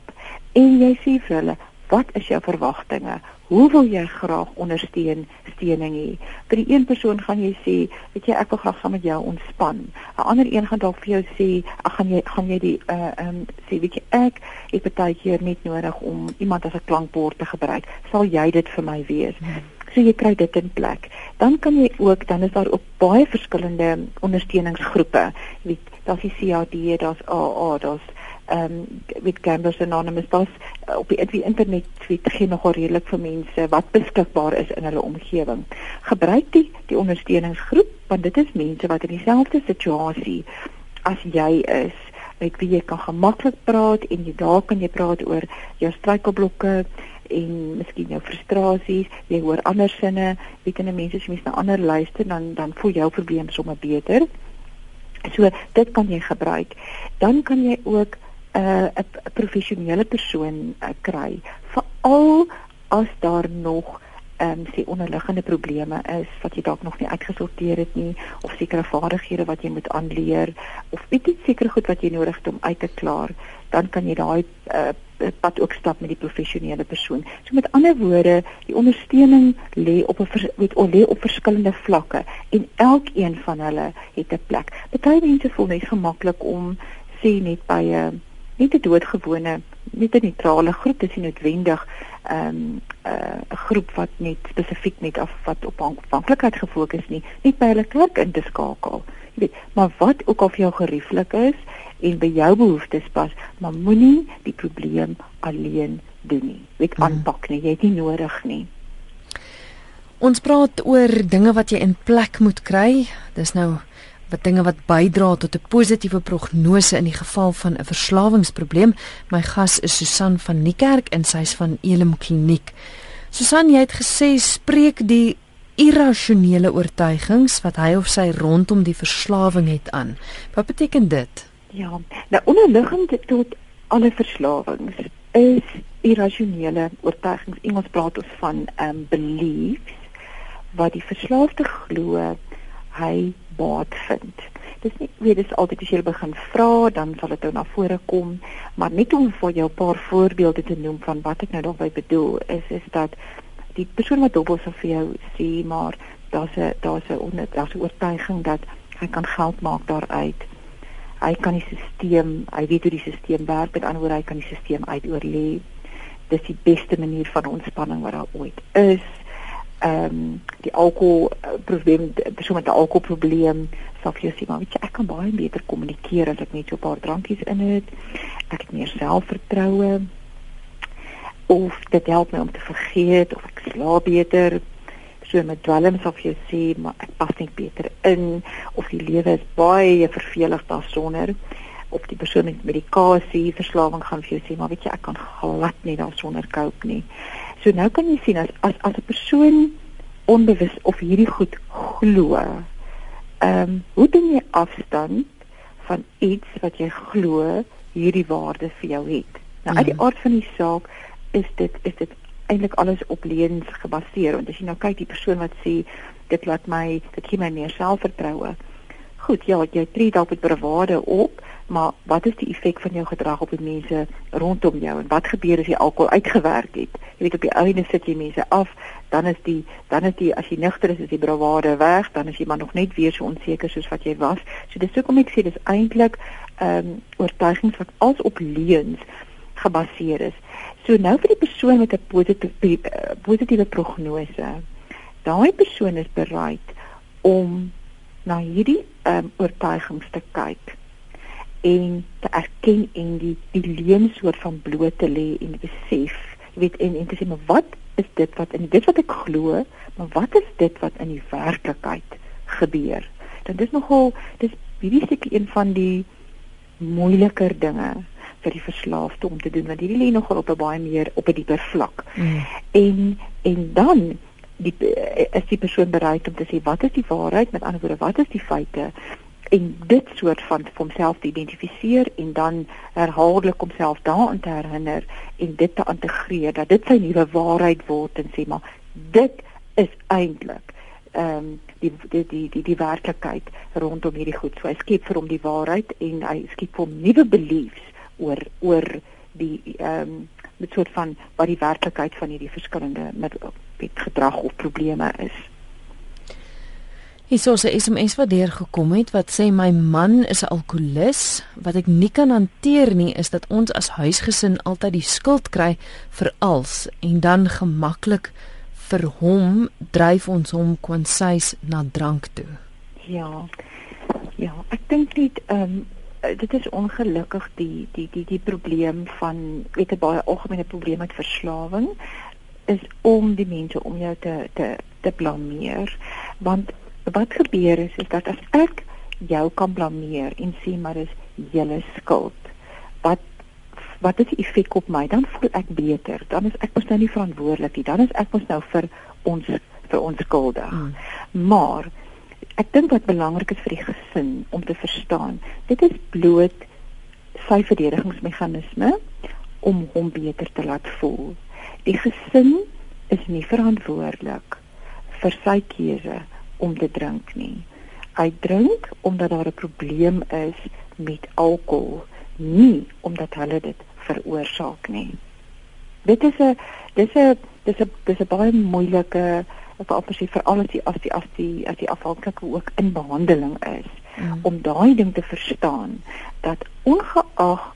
En 0.53 0.79
jy 0.81 0.93
sê 1.03 1.19
vir 1.27 1.37
hulle, 1.41 1.57
"Wat 1.89 2.07
is 2.13 2.27
jou 2.27 2.41
verwagtinge? 2.41 3.21
Hoe 3.51 3.71
wil 3.71 3.83
jy 3.83 4.05
graag 4.07 4.47
ondersteun 4.55 5.25
steuning 5.55 5.95
hê? 5.95 6.11
Vir 6.47 6.59
die 6.61 6.71
een 6.71 6.85
persoon 6.87 7.17
gaan 7.19 7.41
jy 7.43 7.49
sê, 7.65 7.73
weet 8.13 8.29
jy, 8.29 8.35
ek 8.39 8.53
wil 8.53 8.61
graag 8.61 8.77
saam 8.79 8.93
met 8.95 9.03
jou 9.03 9.17
ontspan. 9.33 9.81
'n 9.91 10.27
Ander 10.31 10.47
een 10.47 10.67
gaan 10.69 10.79
dalk 10.79 11.01
vir 11.03 11.11
jou 11.13 11.23
sê, 11.35 11.47
ag 11.83 11.97
gaan 11.97 12.13
jy 12.13 12.21
gaan 12.25 12.47
jy 12.47 12.59
die 12.59 12.77
uh 12.87 13.11
ehm 13.11 13.27
um, 13.27 13.41
sê 13.67 13.81
weet 13.83 13.97
jy, 13.99 14.03
ek 14.09 14.39
het 14.71 14.95
baie 14.95 15.15
keer 15.23 15.43
net 15.43 15.67
nodig 15.67 15.99
om 15.99 16.29
iemand 16.37 16.65
as 16.65 16.79
'n 16.79 16.85
klankbord 16.85 17.37
te 17.37 17.45
gebruik. 17.45 17.91
Sal 18.11 18.23
jy 18.23 18.51
dit 18.51 18.69
vir 18.69 18.83
my 18.83 19.03
wees? 19.07 19.35
Hmm. 19.43 19.67
So 19.93 19.99
jy 19.99 20.13
kry 20.13 20.35
dit 20.35 20.55
in 20.55 20.71
plek. 20.71 21.11
Dan 21.37 21.59
kan 21.59 21.75
jy 21.75 21.91
ook 21.97 22.27
dan 22.27 22.43
is 22.43 22.51
daar 22.51 22.71
ook 22.71 22.81
baie 22.97 23.27
verskillende 23.27 24.07
ondersteuningsgroepe. 24.21 25.31
Jy 25.63 25.67
weet, 25.75 25.85
daar's 26.03 26.21
die 26.21 26.33
CAD, 26.39 26.99
daar's 26.99 27.27
AA, 27.27 27.77
daar's 27.77 28.07
ehm 28.51 28.77
um, 28.81 29.01
met 29.23 29.37
Gamblers 29.41 29.79
Anonymous 29.81 30.29
daar's 30.29 30.55
uh, 30.89 30.97
op 30.97 31.09
die, 31.09 31.25
die 31.31 31.43
internet 31.43 31.85
tweet 32.03 32.27
gee 32.35 32.47
nogal 32.47 32.75
redelik 32.77 33.07
vir 33.07 33.19
mense 33.19 33.67
wat 33.71 33.91
beskikbaar 33.95 34.57
is 34.59 34.71
in 34.75 34.87
hulle 34.89 35.01
omgewing. 35.01 35.63
Gebruik 36.11 36.51
die 36.55 36.67
die 36.91 36.97
ondersteuningsgroep 36.99 37.91
want 38.11 38.23
dit 38.27 38.37
is 38.37 38.51
mense 38.53 38.87
wat 38.91 39.07
in 39.07 39.15
dieselfde 39.15 39.61
situasie 39.65 40.43
as 41.07 41.23
jy 41.23 41.63
is 41.63 41.95
met 42.41 42.57
wie 42.59 42.69
jy 42.75 42.81
kan 42.85 42.99
gemaklik 42.99 43.57
praat 43.63 44.03
en 44.09 44.25
jy 44.25 44.33
daar 44.37 44.61
kan 44.65 44.81
jy 44.81 44.89
praat 44.89 45.23
oor 45.27 45.45
jou 45.79 45.91
struikelblokke 45.95 46.73
en 47.31 47.51
miskien 47.79 48.11
jou 48.11 48.19
frustrasies, 48.25 49.09
jy 49.31 49.39
hoor 49.43 49.61
ander 49.69 49.91
sinne, 49.93 50.33
weet 50.65 50.81
jy, 50.81 50.91
mense 50.91 51.19
as 51.19 51.27
jy 51.27 51.35
mens 51.35 51.45
na 51.47 51.55
ander 51.61 51.79
luister 51.79 52.27
dan 52.27 52.51
dan 52.57 52.73
voel 52.81 52.97
jou 52.97 53.09
probleem 53.13 53.49
sommer 53.55 53.77
beter. 53.79 54.27
So 55.35 55.49
dit 55.77 55.93
kan 55.95 56.09
jy 56.09 56.19
gebruik. 56.25 56.75
Dan 57.21 57.43
kan 57.47 57.61
jy 57.63 57.77
ook 57.83 58.17
'n 58.53 58.59
uh, 58.59 58.85
'n 58.99 59.31
professionele 59.33 60.05
persoon 60.05 60.75
uh, 60.79 60.89
kry 61.01 61.39
veral 61.73 62.47
as 62.87 63.07
daar 63.19 63.49
nog 63.49 64.01
ehm 64.37 64.59
um, 64.59 64.65
sê 64.73 64.83
onderliggende 64.85 65.41
probleme 65.41 66.01
is 66.19 66.27
wat 66.41 66.55
jy 66.55 66.61
dalk 66.61 66.81
nog 66.81 66.99
nie 66.99 67.07
uitgesorteer 67.07 67.77
het 67.77 67.95
nie 67.95 68.15
of 68.41 68.55
sekere 68.57 68.83
vaardighede 68.83 69.45
wat 69.45 69.61
jy 69.61 69.69
moet 69.69 69.89
aanleer 69.89 70.53
of 70.89 71.05
iets 71.09 71.45
seker 71.45 71.69
goed 71.69 71.87
wat 71.87 72.01
jy 72.01 72.09
nodig 72.09 72.35
het 72.35 72.47
om 72.47 72.57
uit 72.61 72.79
te 72.79 72.87
klaar 72.87 73.29
dan 73.69 73.89
kan 73.89 74.07
jy 74.07 74.15
daai 74.15 74.43
uh, 74.73 74.89
pad 75.39 75.61
ook 75.61 75.73
stap 75.73 75.99
met 75.99 76.09
die 76.09 76.17
professionele 76.17 76.83
persoon. 76.83 77.21
So 77.43 77.53
met 77.53 77.71
ander 77.71 77.95
woorde, 77.97 78.43
die 78.65 78.75
ondersteuning 78.75 79.55
lê 79.73 80.01
op 80.05 80.19
'n 80.19 80.27
of 80.73 80.89
lê 80.89 81.05
op 81.05 81.21
verskillende 81.21 81.73
vlakke 81.73 82.23
en 82.49 82.67
elkeen 82.75 83.35
van 83.43 83.59
hulle 83.59 83.93
het 84.13 84.33
'n 84.33 84.39
plek. 84.47 84.73
Party 84.89 85.25
mense 85.25 85.49
voel 85.49 85.65
net 85.65 85.87
gemaklik 85.87 86.43
om 86.43 86.77
sê 87.21 87.41
net 87.41 87.65
by 87.65 87.83
'n 87.83 88.21
nie 88.61 88.69
'n 88.71 88.81
doodgewone 88.87 89.53
nie 89.91 90.09
'n 90.11 90.25
neutrale 90.25 90.73
groep 90.81 90.99
dis 90.99 91.15
nie 91.15 91.25
noodwendig 91.25 91.85
ehm 92.23 92.47
um, 92.47 92.81
'n 93.03 93.13
uh, 93.53 93.57
groep 93.65 93.91
wat 93.97 94.09
net 94.17 94.37
spesifiek 94.49 95.01
net 95.01 95.17
af 95.17 95.31
wat 95.45 95.65
op 95.65 95.81
afhanklikheid 95.81 96.55
gefokus 96.55 97.07
nie 97.07 97.23
net 97.41 97.57
by 97.57 97.71
hulle 97.73 97.83
kerk 97.83 98.17
in 98.17 98.31
te 98.31 98.43
skakel 98.49 99.03
jy 99.33 99.39
weet 99.45 99.55
maar 99.73 99.91
wat 99.97 100.21
ook 100.25 100.41
al 100.41 100.49
vir 100.49 100.59
jou 100.65 100.73
gerieflik 100.81 101.33
is 101.33 101.57
en 101.99 102.17
by 102.17 102.29
jou 102.35 102.55
behoeftes 102.55 103.09
pas 103.13 103.31
maar 103.57 103.73
moenie 103.73 104.27
die 104.43 104.53
probleem 104.53 105.15
alleen 105.39 105.99
doen 106.21 106.45
nie 106.45 106.61
weet 106.77 106.93
hmm. 106.95 107.03
aanpak 107.03 107.49
nie 107.49 107.61
jy 107.61 107.69
het 107.69 107.81
nie 107.81 107.97
nodig 107.97 108.43
nie 108.43 108.67
Ons 110.21 110.37
praat 110.39 110.83
oor 110.85 111.09
dinge 111.25 111.49
wat 111.57 111.71
jy 111.73 111.79
in 111.81 111.95
plek 112.05 112.37
moet 112.45 112.59
kry. 112.61 113.07
Dis 113.33 113.55
nou 113.57 113.79
wat 114.31 114.43
dinge 114.43 114.63
wat 114.63 114.79
bydra 114.87 115.35
tot 115.35 115.55
'n 115.55 115.67
positiewe 115.67 116.19
prognose 116.19 116.97
in 116.97 117.03
die 117.03 117.19
geval 117.23 117.51
van 117.51 117.73
'n 117.73 117.85
verslawingsprobleem. 117.85 118.93
My 119.29 119.41
gas 119.41 119.79
is 119.79 119.97
Susan 119.97 120.39
van 120.39 120.61
Niekerk 120.61 121.09
en 121.09 121.23
sy's 121.23 121.53
van 121.53 121.77
Elim 121.81 122.17
Kliniek. 122.17 122.73
Susan, 123.29 123.69
jy 123.69 123.79
het 123.79 123.93
gesê 123.93 124.39
spreek 124.39 125.07
die 125.07 125.37
irrasionele 125.75 126.73
oortuigings 126.73 127.61
wat 127.61 127.75
hy 127.75 127.95
of 127.95 128.07
sy 128.07 128.29
rondom 128.35 128.83
die 128.83 128.95
verslawing 128.95 129.69
het 129.69 129.91
aan. 129.91 130.17
Wat 130.53 130.65
beteken 130.65 131.07
dit? 131.07 131.49
Ja, 131.67 131.99
nou 132.29 132.41
onderliggend 132.43 133.27
tot 133.27 133.55
alle 133.87 134.11
verslawings 134.11 134.95
is 135.31 135.63
irrasionele 136.01 136.89
oortuigings. 137.01 137.57
Engels 137.61 137.87
praat 137.91 138.17
ons 138.17 138.33
van 138.39 138.67
um 138.77 139.05
beliefs 139.09 139.99
wat 140.71 140.93
die 140.93 141.03
verslaafde 141.03 141.63
glo 141.63 142.37
hy 142.99 143.33
baat 143.61 144.01
vind. 144.07 144.49
dis 144.81 144.93
nie 144.97 145.09
weet 145.21 145.37
dis 145.37 145.51
altyd 145.61 145.83
as 145.85 145.89
jy 145.93 145.99
begin 146.05 146.31
vra 146.51 146.89
dan 146.93 147.13
sal 147.19 147.29
dit 147.33 147.43
nou 147.45 147.51
na 147.53 147.63
vore 147.73 147.99
kom. 148.11 148.31
Maar 148.81 148.95
net 148.99 149.13
om 149.13 149.27
vir 149.41 149.51
jou 149.59 149.67
'n 149.69 149.79
paar 149.81 149.99
voorbeelde 150.09 150.63
te 150.63 150.77
noem 150.77 150.97
van 151.05 151.21
wat 151.21 151.43
ek 151.45 151.51
nou 151.51 151.61
daarby 151.61 151.89
bedoel 152.01 152.39
is 152.47 152.65
is 152.69 152.87
dat 152.91 153.13
die 153.75 153.87
persoon 153.95 154.19
wat 154.25 154.33
dobbel 154.33 154.57
sal 154.63 154.73
vir 154.81 154.89
jou 154.89 155.05
sê 155.37 155.49
maar 155.65 155.97
daar's 156.31 156.55
'n 156.57 156.73
daar's 156.81 157.09
'n 157.09 157.47
daar's 157.51 157.73
'n 157.75 157.81
oortuiging 157.81 158.43
dat 158.43 158.61
hy 158.99 159.07
kan 159.07 159.25
geld 159.25 159.61
maak 159.61 159.87
daaruit. 159.87 160.41
Hy 161.19 161.33
kan 161.35 161.53
die 161.53 161.65
stelsel 161.65 162.43
hy 162.51 162.65
weet 162.67 162.81
hoe 162.81 162.91
die 162.91 162.99
stelsel 162.99 163.45
werk 163.45 163.73
met 163.73 163.83
ander 163.83 164.01
woorde 164.01 164.15
hy 164.15 164.23
kan 164.23 164.37
die 164.37 164.45
stelsel 164.45 164.85
uitoorlê 164.85 165.61
dis 166.31 166.41
die 166.47 166.57
beste 166.63 166.99
manier 166.99 167.29
van 167.33 167.45
ontspanning 167.45 168.01
wat 168.01 168.11
daar 168.11 168.31
ooit 168.31 168.61
is 168.71 169.05
ehm 169.81 170.05
um, 170.05 170.41
die 170.61 170.73
alkohol 170.73 171.31
uh, 171.31 171.57
probleem 171.65 172.13
persoon 172.35 172.55
met 172.55 172.65
'n 172.65 172.79
alkoholprobleem 172.81 173.69
sal 174.01 174.11
vir 174.11 174.21
jou 174.21 174.33
sê 174.37 174.47
maar 174.47 174.59
weet 174.61 174.75
jy 174.75 174.81
ek 174.85 174.93
kan 174.97 175.05
baie 175.09 175.31
beter 175.33 175.63
kommunikeer 175.65 176.29
as 176.29 176.41
ek 176.43 176.53
net 176.53 176.69
so 176.69 176.75
'n 176.75 176.85
paar 176.85 176.99
drankies 176.99 177.41
in 177.53 177.59
het. 177.59 177.87
Ek 178.49 178.61
het 178.61 178.71
meer 178.71 178.87
selfvertroue. 178.87 180.01
Of 181.45 181.79
dit 181.89 182.05
help 182.05 182.31
my 182.31 182.39
om 182.39 182.51
te 182.51 182.59
vergeet 182.59 183.33
of 183.35 183.43
ek 183.45 183.61
slaap 183.71 184.05
beter. 184.05 184.61
So 185.23 185.43
met 185.43 185.63
dwelm 185.63 185.99
sal 185.99 186.11
vir 186.11 186.23
jou 186.29 186.35
sê 186.51 186.77
maar 186.77 186.95
ek 186.97 187.09
pas 187.17 187.35
net 187.39 187.55
beter 187.55 187.91
in. 188.01 188.43
Of 188.73 188.87
die 188.89 189.01
lewe 189.01 189.33
is 189.33 189.45
baie 189.55 190.09
vervelig 190.09 190.63
daarsonder. 190.67 191.35
Op 191.89 192.07
die 192.07 192.17
persoon 192.17 192.45
met 192.45 192.63
medikasie 192.63 193.53
verslawing 193.53 194.03
gaan 194.03 194.21
vir 194.21 194.37
jou 194.37 194.41
sê 194.47 194.57
maar 194.57 194.69
weet 194.69 194.83
jy 194.83 194.91
ek 194.91 195.01
kan 195.01 195.17
glad 195.17 195.75
nie 195.81 195.97
daarsonder 195.97 196.47
cope 196.47 196.87
nie 196.87 197.03
So 197.61 197.69
nou 197.77 197.89
kan 197.93 198.07
jy 198.09 198.17
sien 198.25 198.37
as 198.41 198.49
as 198.65 198.73
as 198.81 198.97
'n 198.97 199.05
persoon 199.05 199.57
onbewus 200.25 200.73
of 200.81 200.97
hierdie 200.99 201.29
goed 201.29 201.57
glo. 201.99 202.39
Ehm 203.37 203.61
um, 203.61 203.83
hoe 203.93 204.09
doen 204.09 204.31
jy 204.33 204.41
afstand 204.51 205.27
van 205.85 206.03
iets 206.17 206.47
wat 206.61 206.77
jy 206.77 206.89
glo 206.89 207.63
hierdie 207.93 208.25
waarde 208.27 208.71
vir 208.79 208.89
jou 208.89 209.03
het? 209.09 209.33
Nou 209.63 209.77
uit 209.77 209.85
die 209.85 209.93
mhm. 209.93 210.03
aard 210.03 210.19
van 210.19 210.31
die 210.31 210.47
saak 210.57 210.89
is 211.31 211.45
dit 211.55 211.77
is 211.81 211.95
dit 211.95 212.09
eintlik 212.45 212.73
alles 212.73 213.05
op 213.07 213.23
leuns 213.23 213.67
gebaseer 213.83 214.35
want 214.35 214.49
as 214.49 214.57
jy 214.57 214.65
nou 214.65 214.77
kyk 214.77 214.97
die 214.97 215.11
persoon 215.13 215.37
wat 215.37 215.53
sê 215.63 215.83
dit 216.33 216.45
laat 216.45 216.67
my 216.67 217.01
dit 217.15 217.27
gee 217.27 217.39
my 217.39 217.49
meer 217.49 217.69
selfvertroue. 217.69 218.55
Goed, 219.21 219.45
ja, 219.45 219.61
jy 219.71 219.85
tree 219.93 220.11
dalk 220.11 220.29
met 220.33 220.41
bravade 220.41 220.97
op, 221.05 221.41
maar 221.71 221.91
wat 222.03 222.25
is 222.25 222.35
die 222.35 222.49
effek 222.51 222.79
van 222.79 222.91
jou 222.91 223.05
gedrag 223.05 223.41
op 223.41 223.49
die 223.49 223.63
mense 223.63 224.07
rondom 224.29 224.77
jou 224.83 224.99
en 224.99 225.07
wat 225.07 225.27
gebeur 225.31 225.59
as 225.63 225.69
jy 225.71 225.77
alkohol 225.79 226.09
uitgewerk 226.11 226.75
het? 226.75 226.97
Jy 227.15 227.23
weet 227.23 227.37
op 227.37 227.45
die 227.45 227.53
einde 227.61 227.83
sit 227.87 228.07
jy 228.09 228.15
mense 228.19 228.43
af, 228.49 228.73
dan 229.13 229.29
is 229.31 229.39
die 229.45 229.61
dan 229.87 230.03
is 230.09 230.17
die 230.19 230.33
as 230.35 230.49
jy 230.51 230.57
nugter 230.59 230.91
is, 230.91 230.99
is 230.99 231.13
die 231.13 231.19
bravade 231.21 231.77
weg, 231.79 232.09
dan 232.11 232.27
is 232.27 232.41
jy 232.41 232.47
maar 232.49 232.59
nog 232.59 232.73
net 232.75 232.91
weer 232.99 233.15
so 233.15 233.23
onseker 233.29 233.71
soos 233.71 233.87
wat 233.87 234.03
jy 234.03 234.17
was. 234.19 234.41
So 234.73 234.83
dis 234.83 234.91
hoekom 234.99 235.21
ek 235.23 235.31
sê 235.31 235.45
dis 235.47 235.61
eintlik 235.63 236.19
ehm 236.57 236.91
um, 236.91 236.97
oortuigings 237.23 237.79
wat 237.79 237.95
als 238.03 238.19
op 238.27 238.43
leuns 238.43 238.99
gebaseer 239.63 240.27
is. 240.27 240.37
So 240.83 240.99
nou 240.99 241.15
vir 241.23 241.35
die 241.35 241.39
persoon 241.45 241.79
met 241.79 241.95
'n 241.95 242.03
positiewe 242.11 243.15
positiewe 243.21 243.65
prognose. 243.65 244.51
Daai 245.23 245.51
persoon 245.55 245.95
is 246.03 246.11
bereid 246.19 246.75
om 247.21 247.71
na 248.23 248.43
hierdie 248.43 248.83
ehm 249.07 249.17
um, 249.23 249.31
oortuigings 249.37 250.11
te 250.11 250.21
kyk 250.35 250.77
en 251.61 252.05
te 252.19 252.29
erken 252.29 252.89
en 252.93 253.17
die 253.17 253.37
die 253.51 253.67
leuen 253.81 254.11
soort 254.15 254.39
van 254.41 254.61
bloot 254.61 254.97
te 254.97 255.09
lê 255.09 255.37
en 255.39 255.59
besef 255.61 256.17
jy 256.53 256.59
weet 256.65 256.75
en 256.83 256.95
en 256.99 257.07
te 257.07 257.15
sê 257.19 257.27
maar 257.27 257.45
wat 257.45 257.77
is 258.01 258.09
dit 258.19 258.37
wat 258.39 258.53
in 258.57 258.67
dit 258.71 258.85
wat 258.85 258.97
ek 258.97 259.11
glo 259.25 259.63
maar 259.97 260.09
wat 260.13 260.35
is 260.39 260.47
dit 260.57 260.79
wat 260.79 260.97
in 261.03 261.13
die 261.15 261.23
werklikheid 261.29 262.17
gebeur? 262.59 263.05
Dan 263.43 263.55
dis 263.55 263.71
nogal 263.71 264.13
dis 264.41 264.53
hierdie 264.79 265.05
seker 265.07 265.33
een 265.33 265.47
van 265.51 265.73
die 265.77 266.03
moeiliker 266.77 267.53
dinge 267.59 267.91
vir 268.41 268.55
die 268.55 268.63
verslaafde 268.65 269.29
om 269.29 269.39
te 269.41 269.51
doen 269.53 269.67
want 269.69 269.83
hierdie 269.83 269.99
lê 270.01 270.09
nogal 270.13 270.41
op 270.41 270.49
'n 270.49 270.57
baie 270.57 270.79
meer 270.79 271.11
op 271.13 271.27
'n 271.27 271.37
dieper 271.39 271.61
vlak. 271.71 272.05
Mm. 272.15 272.45
en 272.71 273.19
en 273.41 273.69
dan 273.73 274.17
die 274.57 274.73
is 275.31 275.45
die 275.49 275.57
persoon 275.57 275.89
bereid 275.89 276.27
om 276.27 276.35
te 276.35 276.45
sê 276.45 276.61
wat 276.63 276.83
is 276.83 276.91
die 276.93 277.05
waarheid? 277.07 277.51
Met 277.51 277.63
ander 277.63 277.79
woorde 277.81 277.97
wat 277.97 278.19
is 278.19 278.29
die 278.29 278.45
feite 278.51 278.91
en 279.51 279.75
dit 279.87 280.11
soort 280.15 280.41
van 280.47 280.65
homself 280.75 281.17
te 281.19 281.27
identifiseer 281.27 282.07
en 282.15 282.33
dan 282.33 282.67
herhaaldelik 282.93 283.59
homself 283.59 283.99
daaraan 284.01 284.39
te 284.39 284.49
herinner 284.49 285.05
en 285.35 285.55
dit 285.55 285.75
te 285.75 285.83
integreer 285.87 286.53
dat 286.53 286.69
dit 286.69 286.85
sy 286.87 286.97
nuwe 287.03 287.25
waarheid 287.31 287.85
word 287.87 288.21
en 288.23 288.31
sê 288.35 288.45
maar 288.47 288.69
dit 288.93 289.43
is 289.83 289.91
eintlik 290.07 290.71
ehm 291.11 291.37
um, 291.37 291.59
die 291.79 291.91
die 292.09 292.25
die 292.27 292.49
die 292.49 292.63
die 292.63 292.77
werklikheid 292.79 293.49
rondom 293.73 294.15
hierdie 294.15 294.37
goed. 294.37 294.55
So 294.61 294.69
hy 294.69 294.75
skep 294.79 295.07
vir 295.09 295.17
hom 295.19 295.27
die 295.27 295.41
waarheid 295.43 295.91
en 295.99 296.21
hy 296.23 296.37
skep 296.53 296.77
vir 296.77 296.85
hom 296.85 296.93
nuwe 297.03 297.25
beliefs 297.35 297.87
oor 298.17 298.39
oor 298.59 298.87
die 299.31 299.57
ehm 299.77 300.13
um, 300.13 300.29
met 300.61 300.75
soort 300.77 300.91
van 300.93 301.15
wat 301.35 301.49
die 301.49 301.59
werklikheid 301.59 302.15
van 302.15 302.29
hierdie 302.29 302.51
verskillende 302.53 303.09
met, 303.13 303.33
met 303.81 304.03
gedrag 304.05 304.37
of 304.37 304.55
probleme 304.55 305.11
is. 305.17 305.37
Hierso 307.31 307.53
is 307.53 307.63
'n 307.63 307.79
SMS 307.79 308.15
wat 308.15 308.29
deurgekom 308.29 308.91
het 308.91 309.11
wat 309.11 309.31
sê 309.31 309.51
my 309.51 309.71
man 309.71 310.23
is 310.23 310.43
'n 310.43 310.51
alkolikus. 310.51 311.43
Wat 311.55 311.75
ek 311.75 311.87
nie 311.87 312.11
kan 312.11 312.29
hanteer 312.29 312.95
nie 312.95 313.13
is 313.13 313.29
dat 313.29 313.47
ons 313.47 313.71
as 313.73 313.89
huisgesin 313.89 314.61
altyd 314.63 314.93
die 314.93 315.01
skuld 315.01 315.49
kry 315.49 315.77
vir 316.09 316.33
alles 316.39 316.87
en 316.99 317.19
dan 317.19 317.49
gemaklik 317.49 318.31
vir 318.73 319.05
hom 319.19 319.69
dryf 319.91 320.27
ons 320.27 320.51
hom 320.51 320.77
kwansies 320.79 321.55
na 321.59 321.85
drank 321.91 322.27
toe. 322.33 322.51
Ja. 323.07 323.47
Ja, 324.35 324.53
ek 324.69 324.79
dink 324.87 325.17
net 325.17 325.39
ehm 325.45 325.61
um, 325.61 325.87
dit 326.37 326.53
is 326.53 326.69
ongelukkig 326.69 327.49
die 327.55 327.87
die 327.91 328.09
die 328.11 328.25
die 328.25 328.39
probleem 328.43 329.07
van 329.19 329.65
weet 329.71 329.91
'n 329.91 329.99
baie 329.99 330.23
algemene 330.23 330.63
probleem 330.63 330.97
met 330.97 331.13
verslawing 331.13 331.87
is 332.65 332.79
om 333.01 333.35
die 333.35 333.47
mense 333.47 333.83
om 333.83 333.97
jou 333.97 334.15
te 334.19 334.49
te 334.53 334.75
te 335.01 335.11
blameer 335.11 335.97
want 336.37 336.71
wat 337.15 337.33
gebeur 337.33 337.79
is 337.79 337.95
is 338.01 338.09
dat 338.11 338.27
as 338.27 338.39
ek 338.57 338.83
jou 339.29 339.49
kan 339.53 339.73
blameer 339.73 340.33
en 340.37 340.55
sê 340.63 340.77
maar 340.77 340.97
dis 340.97 341.11
julle 341.51 341.81
skuld. 341.97 342.49
Wat 343.01 343.21
wat 344.01 344.19
is 344.19 344.31
die 344.31 344.41
effek 344.41 344.75
op 344.75 344.87
my? 344.89 345.05
Dan 345.07 345.27
voel 345.29 345.51
ek 345.53 345.67
beter. 345.77 346.23
Dan 346.27 346.49
is 346.49 346.55
ek 346.65 346.73
mos 346.73 346.87
nou 346.89 346.97
nie 346.97 347.09
verantwoordelik 347.11 347.75
nie. 347.77 347.85
Dan 347.85 348.01
is 348.01 348.13
ek 348.17 348.33
mos 348.33 348.47
nou 348.49 348.57
vir 348.71 348.87
ons 349.29 349.51
vir 349.91 349.99
ons 350.01 350.23
skuldig. 350.25 350.71
Hmm. 350.71 350.95
Maar 351.31 351.91
ek 352.61 352.71
dink 352.73 352.91
wat 352.95 353.05
belangrik 353.05 353.53
is 353.53 353.61
vir 353.65 353.75
die 353.75 353.85
gesin 353.85 354.31
om 354.49 354.63
te 354.65 354.73
verstaan, 354.73 355.37
dit 355.69 355.81
is 355.85 355.93
bloot 356.15 356.65
sy 357.47 357.61
verdedigingsmeganisme 357.67 358.95
om 359.67 359.85
hom 359.93 360.09
beter 360.13 360.49
te 360.55 360.65
laat 360.65 360.87
voel. 360.99 361.35
Die 361.85 361.97
gesin 361.97 362.55
is 363.13 363.21
nie 363.27 363.43
verantwoordelik 363.45 364.57
vir 365.21 365.37
sy 365.43 365.59
keuse 365.75 366.21
om 366.61 366.77
te 366.77 366.89
drink 366.91 367.35
nie. 367.35 367.63
Hy 368.19 368.29
drink 368.45 368.89
omdat 369.01 369.29
daar 369.29 369.47
'n 369.47 369.59
probleem 369.63 370.21
is 370.29 370.59
met 370.95 371.27
alkohol, 371.33 372.03
nie 372.35 372.87
omdat 373.01 373.33
hulle 373.33 373.59
dit 373.59 373.79
veroorsaak 374.07 374.87
nie. 374.87 375.15
Dit 376.01 376.23
is 376.23 376.37
'n 376.39 376.57
dis 376.93 377.13
'n 377.13 377.37
dis 377.63 377.79
'n 377.79 377.91
dis 378.03 378.19
'n 378.19 378.27
baie 378.27 378.51
moeilike 378.51 379.45
veral 379.85 380.03
vir 380.33 380.43
al 380.43 380.63
die 380.71 380.81
as 380.85 380.97
die 381.01 381.13
as 381.13 381.27
die 381.35 381.67
as 381.67 381.77
die 381.77 381.89
afhanklike 381.89 382.45
ook 382.45 382.71
in 382.75 382.91
behandeling 382.93 383.57
is 383.65 383.89
mm. 384.17 384.39
om 384.41 384.61
daai 384.61 384.95
ding 384.95 385.13
te 385.13 385.21
verstaan 385.21 386.03
dat 386.41 386.65
ongeag 386.83 387.73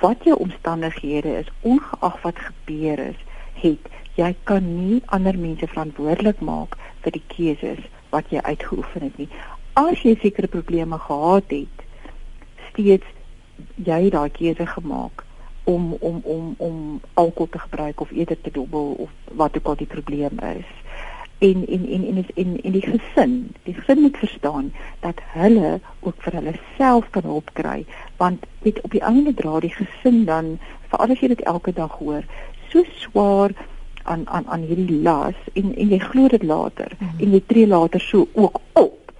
wat 0.00 0.24
jou 0.24 0.36
omstandighede 0.38 1.38
is, 1.38 1.50
ongeag 1.60 2.22
wat 2.22 2.38
gebeur 2.38 2.98
is, 2.98 3.18
het 3.54 3.90
jy 4.18 4.34
kan 4.44 4.64
nie 4.76 5.02
ander 5.06 5.38
mense 5.38 5.66
verantwoordelik 5.66 6.40
maak 6.40 6.76
vir 7.02 7.16
die 7.16 7.24
keuses 7.34 7.82
wat 8.12 8.30
jy 8.30 8.42
uitgeoefen 8.44 9.08
het 9.08 9.18
nie. 9.18 9.28
As 9.78 10.02
jy 10.04 10.14
sekere 10.20 10.50
probleme 10.52 10.98
gehad 11.00 11.52
het, 11.52 11.84
steeds 12.70 13.08
jy 13.76 14.10
daai 14.10 14.30
keuse 14.30 14.66
gemaak 14.66 15.24
om 15.64 15.92
om 16.00 16.20
om 16.24 16.54
om 16.58 17.00
alkohol 17.14 17.48
te 17.48 17.58
gebruik 17.58 18.00
of 18.00 18.10
eerder 18.10 18.40
te 18.40 18.50
dobbel 18.50 18.94
of 18.98 19.10
wat 19.32 19.56
ook 19.56 19.66
al 19.66 19.76
die 19.76 19.86
probleem 19.86 20.38
is. 20.38 20.70
En 21.38 21.66
en 21.66 21.86
en 21.88 22.04
en 22.06 22.26
in 22.34 22.62
in 22.62 22.72
die 22.72 22.86
gesin, 22.86 23.54
die 23.62 23.74
gesin 23.74 24.00
moet 24.00 24.16
verstaan 24.16 24.72
dat 25.00 25.18
hulle 25.34 25.80
ook 26.00 26.22
vir 26.22 26.32
hulle 26.32 26.54
self 26.76 27.10
kan 27.10 27.22
hulp 27.22 27.50
kry, 27.52 27.84
want 28.16 28.46
weet 28.62 28.80
op 28.80 28.90
die 28.90 29.02
einde 29.02 29.34
dra 29.34 29.60
die 29.60 29.74
gesin 29.74 30.24
dan 30.24 30.58
veral 30.88 31.14
as 31.14 31.20
jy 31.20 31.28
dit 31.28 31.40
elke 31.40 31.72
dag 31.72 31.98
hoor, 31.98 32.22
so 32.70 32.84
swaar 32.94 33.54
aan 34.02 34.28
aan 34.28 34.46
aan 34.46 34.64
hierdie 34.68 35.02
las 35.02 35.38
en 35.52 35.74
en 35.76 35.88
jy 35.94 35.98
glo 35.98 36.28
dit 36.28 36.42
later 36.42 36.92
mm 36.98 37.08
-hmm. 37.08 37.20
en 37.20 37.30
jy 37.32 37.42
tree 37.46 37.66
later 37.66 38.00
so 38.00 38.28
ook 38.32 38.60
op. 38.72 39.12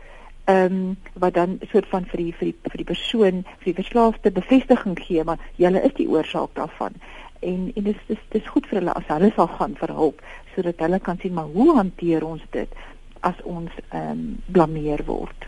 Ehm 0.44 0.72
um, 0.72 0.96
wat 1.12 1.34
dan 1.34 1.58
soort 1.70 1.88
van 1.88 2.04
vir 2.04 2.16
die 2.16 2.34
vir 2.34 2.46
die 2.46 2.56
vir 2.62 2.76
die 2.76 2.90
persoon 2.92 3.44
vir 3.58 3.64
die 3.64 3.80
verslaafde 3.82 4.30
bevestiging 4.30 4.98
gee 4.98 5.24
maar 5.24 5.38
jy 5.56 5.70
is 5.70 5.94
die 5.94 6.08
oorsaak 6.08 6.54
daarvan. 6.54 6.92
En 7.40 7.70
en 7.74 7.82
dis 7.82 8.00
dis 8.06 8.18
dis 8.28 8.48
goed 8.48 8.66
vir 8.66 8.78
hulle 8.78 8.92
as 8.92 9.06
hulle 9.06 9.32
sal 9.36 9.46
gaan 9.46 9.74
vir 9.74 9.88
hulp 9.88 10.22
sodat 10.54 10.78
hulle 10.78 10.98
kan 10.98 11.18
sien 11.18 11.32
maar 11.32 11.50
hoe 11.54 11.76
hanteer 11.76 12.24
ons 12.24 12.42
dit 12.50 12.68
as 13.20 13.42
ons 13.42 13.70
ehm 13.88 14.10
um, 14.10 14.38
blameer 14.46 15.04
word. 15.06 15.46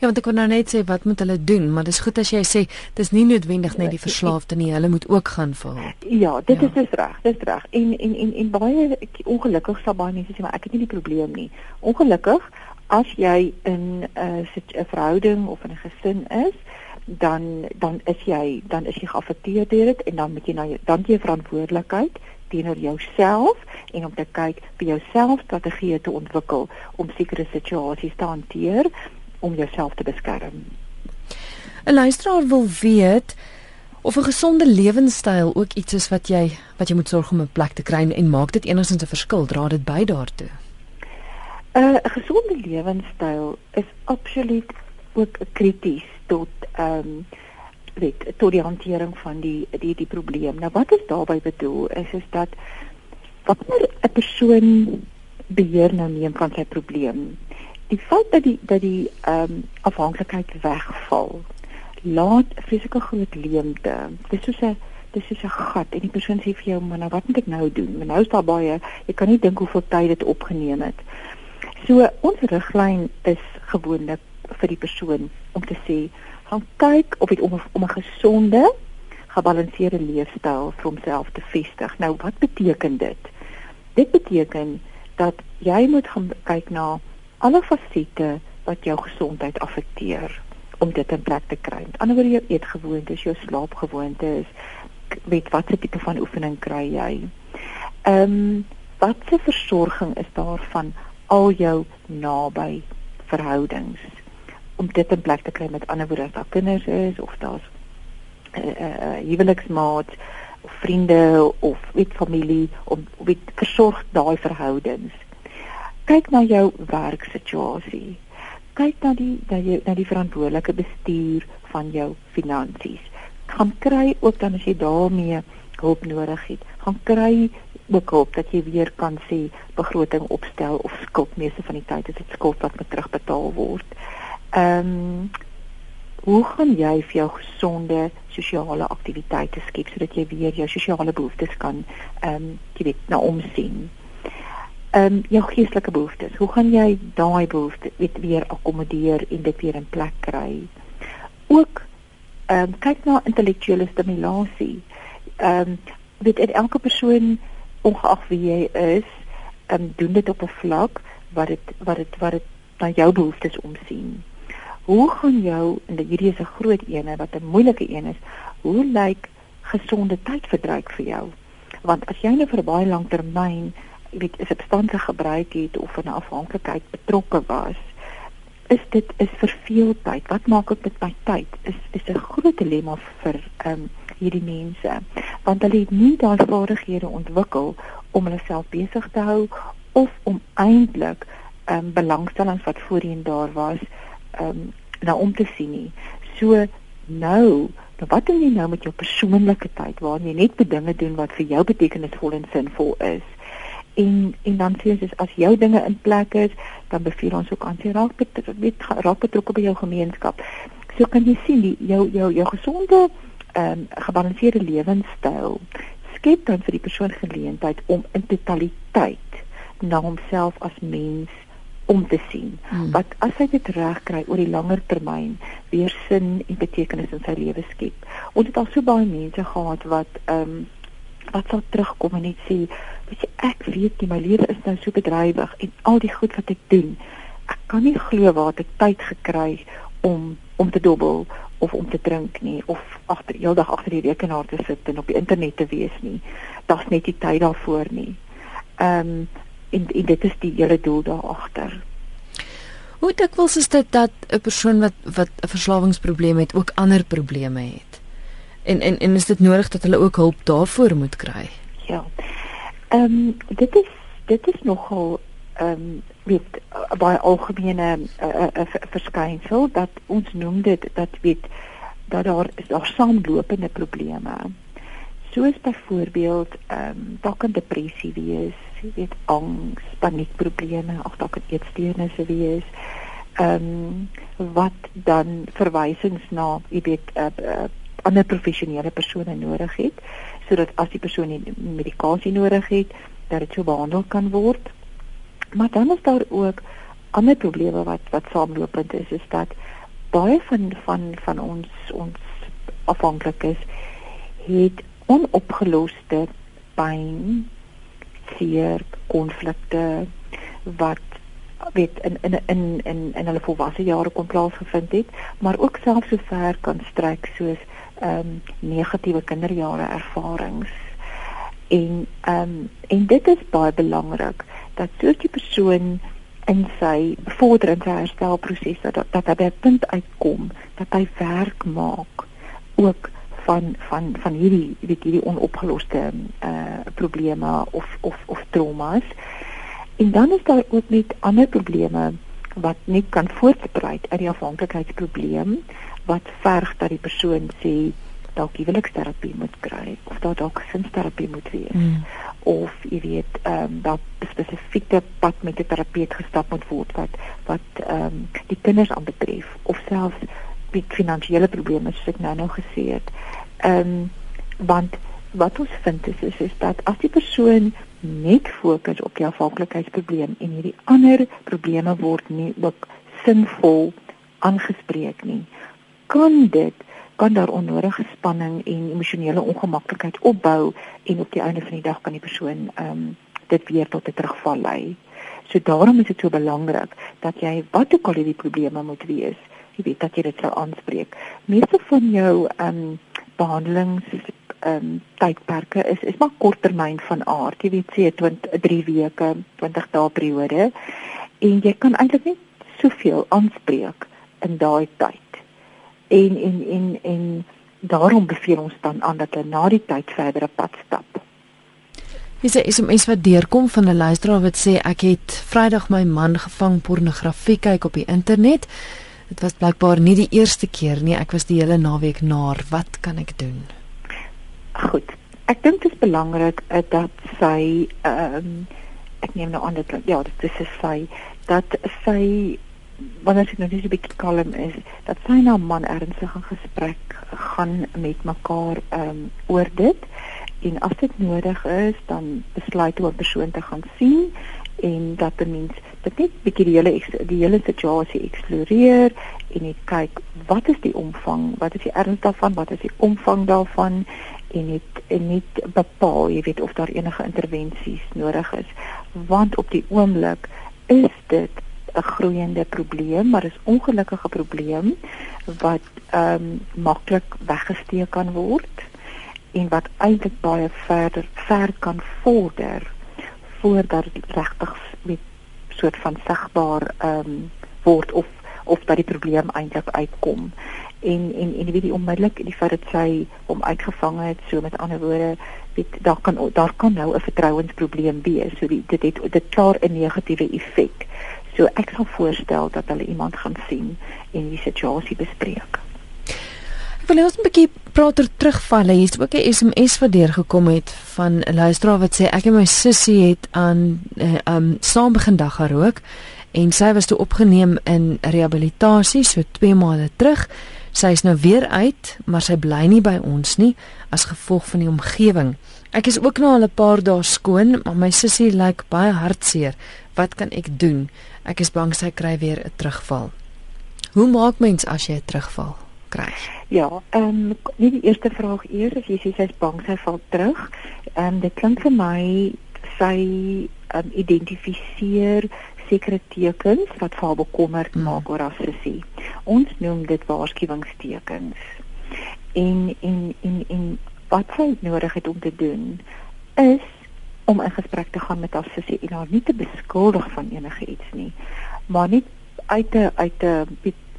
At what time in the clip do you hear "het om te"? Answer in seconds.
545.12-545.52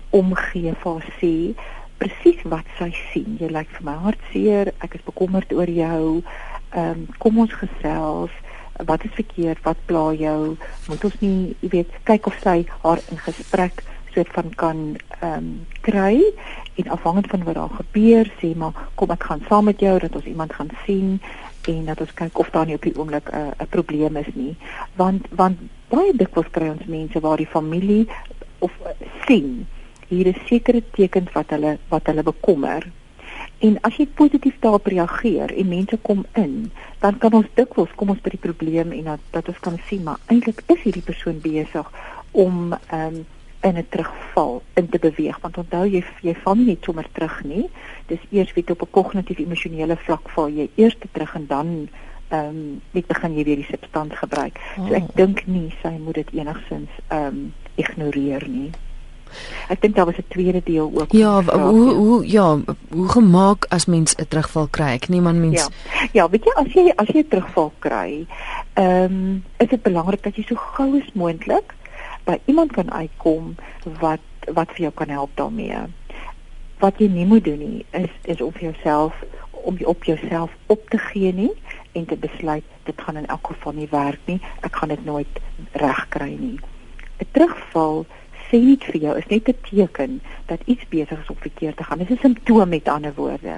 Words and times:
omgee 0.09 0.73
vir 0.73 0.91
haar 0.91 1.13
sê 1.21 1.55
presies 1.97 2.41
wat 2.43 2.65
sy 2.77 2.91
sien. 3.12 3.38
Jy 3.39 3.49
lyk 3.53 3.69
vir 3.77 3.86
my 3.88 3.95
hartseer, 4.05 4.73
ek 4.86 4.93
is 4.93 5.05
bekommerd 5.07 5.53
oor 5.53 5.69
jou. 5.69 6.21
Ehm 6.73 6.89
um, 6.89 7.07
kom 7.17 7.39
ons 7.39 7.53
gesels. 7.53 8.31
Wat 8.86 9.03
is 9.03 9.13
verkeerd? 9.13 9.62
Wat 9.63 9.77
pla 9.86 10.12
jou? 10.17 10.57
Moet 10.88 11.03
ons 11.03 11.19
nie, 11.21 11.55
jy 11.62 11.69
weet, 11.69 11.89
kyk 12.03 12.25
of 12.27 12.38
sy 12.43 12.65
haar 12.81 12.99
in 13.13 13.17
gesprek 13.17 13.83
soort 14.13 14.33
van 14.33 14.49
kan 14.55 14.81
ehm 15.19 15.38
um, 15.38 15.65
kry 15.81 16.19
en 16.75 16.89
afhangend 16.89 17.27
van 17.29 17.43
wat 17.43 17.55
daar 17.55 17.69
gebeur, 17.77 18.29
sê 18.41 18.53
maar 18.57 18.73
kom 18.95 19.13
ek 19.13 19.23
gaan 19.29 19.41
saam 19.49 19.65
met 19.69 19.79
jou 19.79 19.97
dat 19.99 20.15
ons 20.15 20.29
iemand 20.29 20.53
gaan 20.53 20.69
sien 20.86 21.19
en 21.67 21.86
dat 21.86 22.02
ons 22.02 22.13
kyk 22.13 22.39
of 22.39 22.49
daar 22.49 22.65
nie 22.65 22.76
op 22.76 22.82
die 22.82 22.95
oomblik 22.97 23.30
'n 23.32 23.36
uh, 23.36 23.52
'n 23.60 23.69
probleem 23.69 24.17
is 24.17 24.32
nie. 24.34 24.56
Want 24.95 25.28
want 25.30 25.58
baie 25.89 26.13
dikwels 26.15 26.49
kry 26.52 26.69
ons 26.69 26.86
mense 26.86 27.19
waar 27.19 27.38
die 27.38 27.54
familie 27.56 28.08
of 28.60 28.71
uh, 28.82 29.08
sien 29.28 29.67
hier 30.08 30.28
is 30.28 30.47
sekere 30.47 30.84
tekens 30.91 31.32
wat 31.34 31.49
hulle 31.49 31.78
wat 31.89 32.06
hulle 32.06 32.23
bekommer. 32.23 32.91
En 33.60 33.78
as 33.82 33.95
jy 33.95 34.08
positief 34.08 34.56
daarop 34.60 34.86
reageer 34.86 35.54
en 35.58 35.67
mense 35.67 35.97
kom 36.02 36.26
in, 36.34 36.71
dan 36.99 37.17
kan 37.17 37.34
ons 37.34 37.47
dikwels 37.54 37.93
kom 37.95 38.10
ons 38.10 38.21
by 38.21 38.30
die 38.30 38.45
probleem 38.47 38.91
en 38.91 39.04
dat 39.04 39.19
dat 39.32 39.47
ons 39.47 39.60
kan 39.60 39.80
sien 39.88 40.04
maar 40.04 40.19
eintlik 40.28 40.63
is 40.67 40.84
hierdie 40.84 41.06
persoon 41.12 41.39
besig 41.39 41.88
om 42.32 42.73
ehm 42.73 43.15
um, 43.15 43.26
in 43.63 43.78
'n 43.78 43.88
terugval 43.89 44.62
in 44.73 44.89
te 44.89 44.99
beweeg 44.99 45.39
want 45.41 45.58
onthou 45.58 45.86
jy 45.88 46.04
jy 46.21 46.36
val 46.43 46.56
nie 46.56 46.65
net 46.65 46.84
sommer 46.84 47.08
terug 47.12 47.43
nie 47.43 47.69
dis 48.08 48.19
eers 48.30 48.54
weet 48.54 48.71
op 48.71 48.82
'n 48.82 48.91
kognitief 48.91 49.39
emosionele 49.39 49.97
vlak 50.06 50.30
val 50.36 50.49
jy 50.49 50.69
eers 50.76 50.97
terug 51.12 51.36
en 51.36 51.47
dan 51.47 51.89
ehm 52.28 52.47
um, 52.47 52.82
net 52.91 53.08
begin 53.08 53.36
jy 53.38 53.43
weer 53.43 53.56
die 53.56 53.71
substans 53.71 54.15
gebruik 54.15 54.60
oh. 54.78 54.88
so 54.88 54.93
ek 54.93 55.10
oh. 55.10 55.15
dink 55.15 55.45
nie 55.47 55.69
sy 55.82 55.93
moet 55.97 56.15
dit 56.15 56.34
enigsins 56.34 56.89
ehm 57.08 57.28
um, 57.28 57.54
ignoreer 57.76 58.47
nie 58.47 58.71
Ek 59.67 59.82
dink 59.82 59.95
daar 59.95 60.06
was 60.06 60.17
'n 60.17 60.26
tweede 60.28 60.62
deel 60.63 60.91
ook. 60.93 61.12
Ja, 61.12 61.41
hoe 61.41 61.93
hoe 61.93 62.28
ja, 62.28 62.60
hoe 62.89 63.10
gemaak 63.10 63.65
as 63.69 63.86
mens 63.86 64.15
'n 64.15 64.28
terugval 64.28 64.67
kry? 64.67 64.91
Ek 64.93 65.10
neem 65.10 65.28
aan 65.28 65.39
mens 65.39 65.62
Ja. 65.62 65.67
Ja, 66.12 66.30
weet 66.30 66.43
jy 66.43 66.52
as 66.56 66.73
jy 66.73 66.93
as 66.95 67.08
jy 67.08 67.19
'n 67.19 67.28
terugval 67.28 67.71
kry, 67.80 68.28
ehm 68.73 69.04
um, 69.04 69.43
is 69.58 69.67
dit 69.67 69.82
belangrik 69.82 70.23
dat 70.23 70.36
jy 70.36 70.43
so 70.47 70.56
gou 70.56 71.02
as 71.02 71.13
moontlik 71.13 71.73
by 72.23 72.39
iemand 72.45 72.71
kan 72.71 72.91
uitkom 72.91 73.55
wat 73.99 74.19
wat 74.53 74.71
vir 74.75 74.88
jou 74.88 74.93
kan 74.93 75.09
help 75.09 75.31
daarmee. 75.39 75.77
Wat 76.79 76.99
jy 76.99 77.07
nie 77.07 77.25
moet 77.25 77.43
doen 77.43 77.59
nie 77.59 77.86
is 77.91 78.12
is 78.21 78.41
om 78.41 78.51
vir 78.51 78.71
jouself 78.71 79.23
om 79.63 79.77
jy 79.79 79.86
op 79.88 80.03
jouself 80.03 80.51
op 80.67 80.89
te 80.89 80.97
gee 80.97 81.33
nie 81.33 81.51
en 81.91 82.05
te 82.05 82.17
besluit 82.19 82.63
dit 82.83 83.01
gaan 83.01 83.17
in 83.17 83.27
elk 83.31 83.47
geval 83.47 83.73
nie 83.73 83.88
werk 83.91 84.19
nie. 84.25 84.41
Ek 84.62 84.75
gaan 84.75 84.91
dit 84.91 85.05
nooit 85.05 85.39
regkry 85.71 86.36
nie. 86.39 86.59
'n 87.19 87.27
Terugval 87.31 88.05
sê 88.49 88.59
nie 88.59 88.77
vir 88.77 88.97
jou 89.01 89.17
is 89.17 89.27
net 89.27 89.47
'n 89.47 89.57
teken 89.69 90.21
dat 90.45 90.59
iets 90.65 90.88
besig 90.89 91.21
is 91.21 91.29
om 91.29 91.39
verkeerd 91.39 91.77
te 91.77 91.83
gaan. 91.83 91.97
Dit 91.97 92.09
is 92.09 92.17
'n 92.17 92.21
simptoom 92.21 92.69
met 92.69 92.88
ander 92.88 93.13
woorde. 93.15 93.55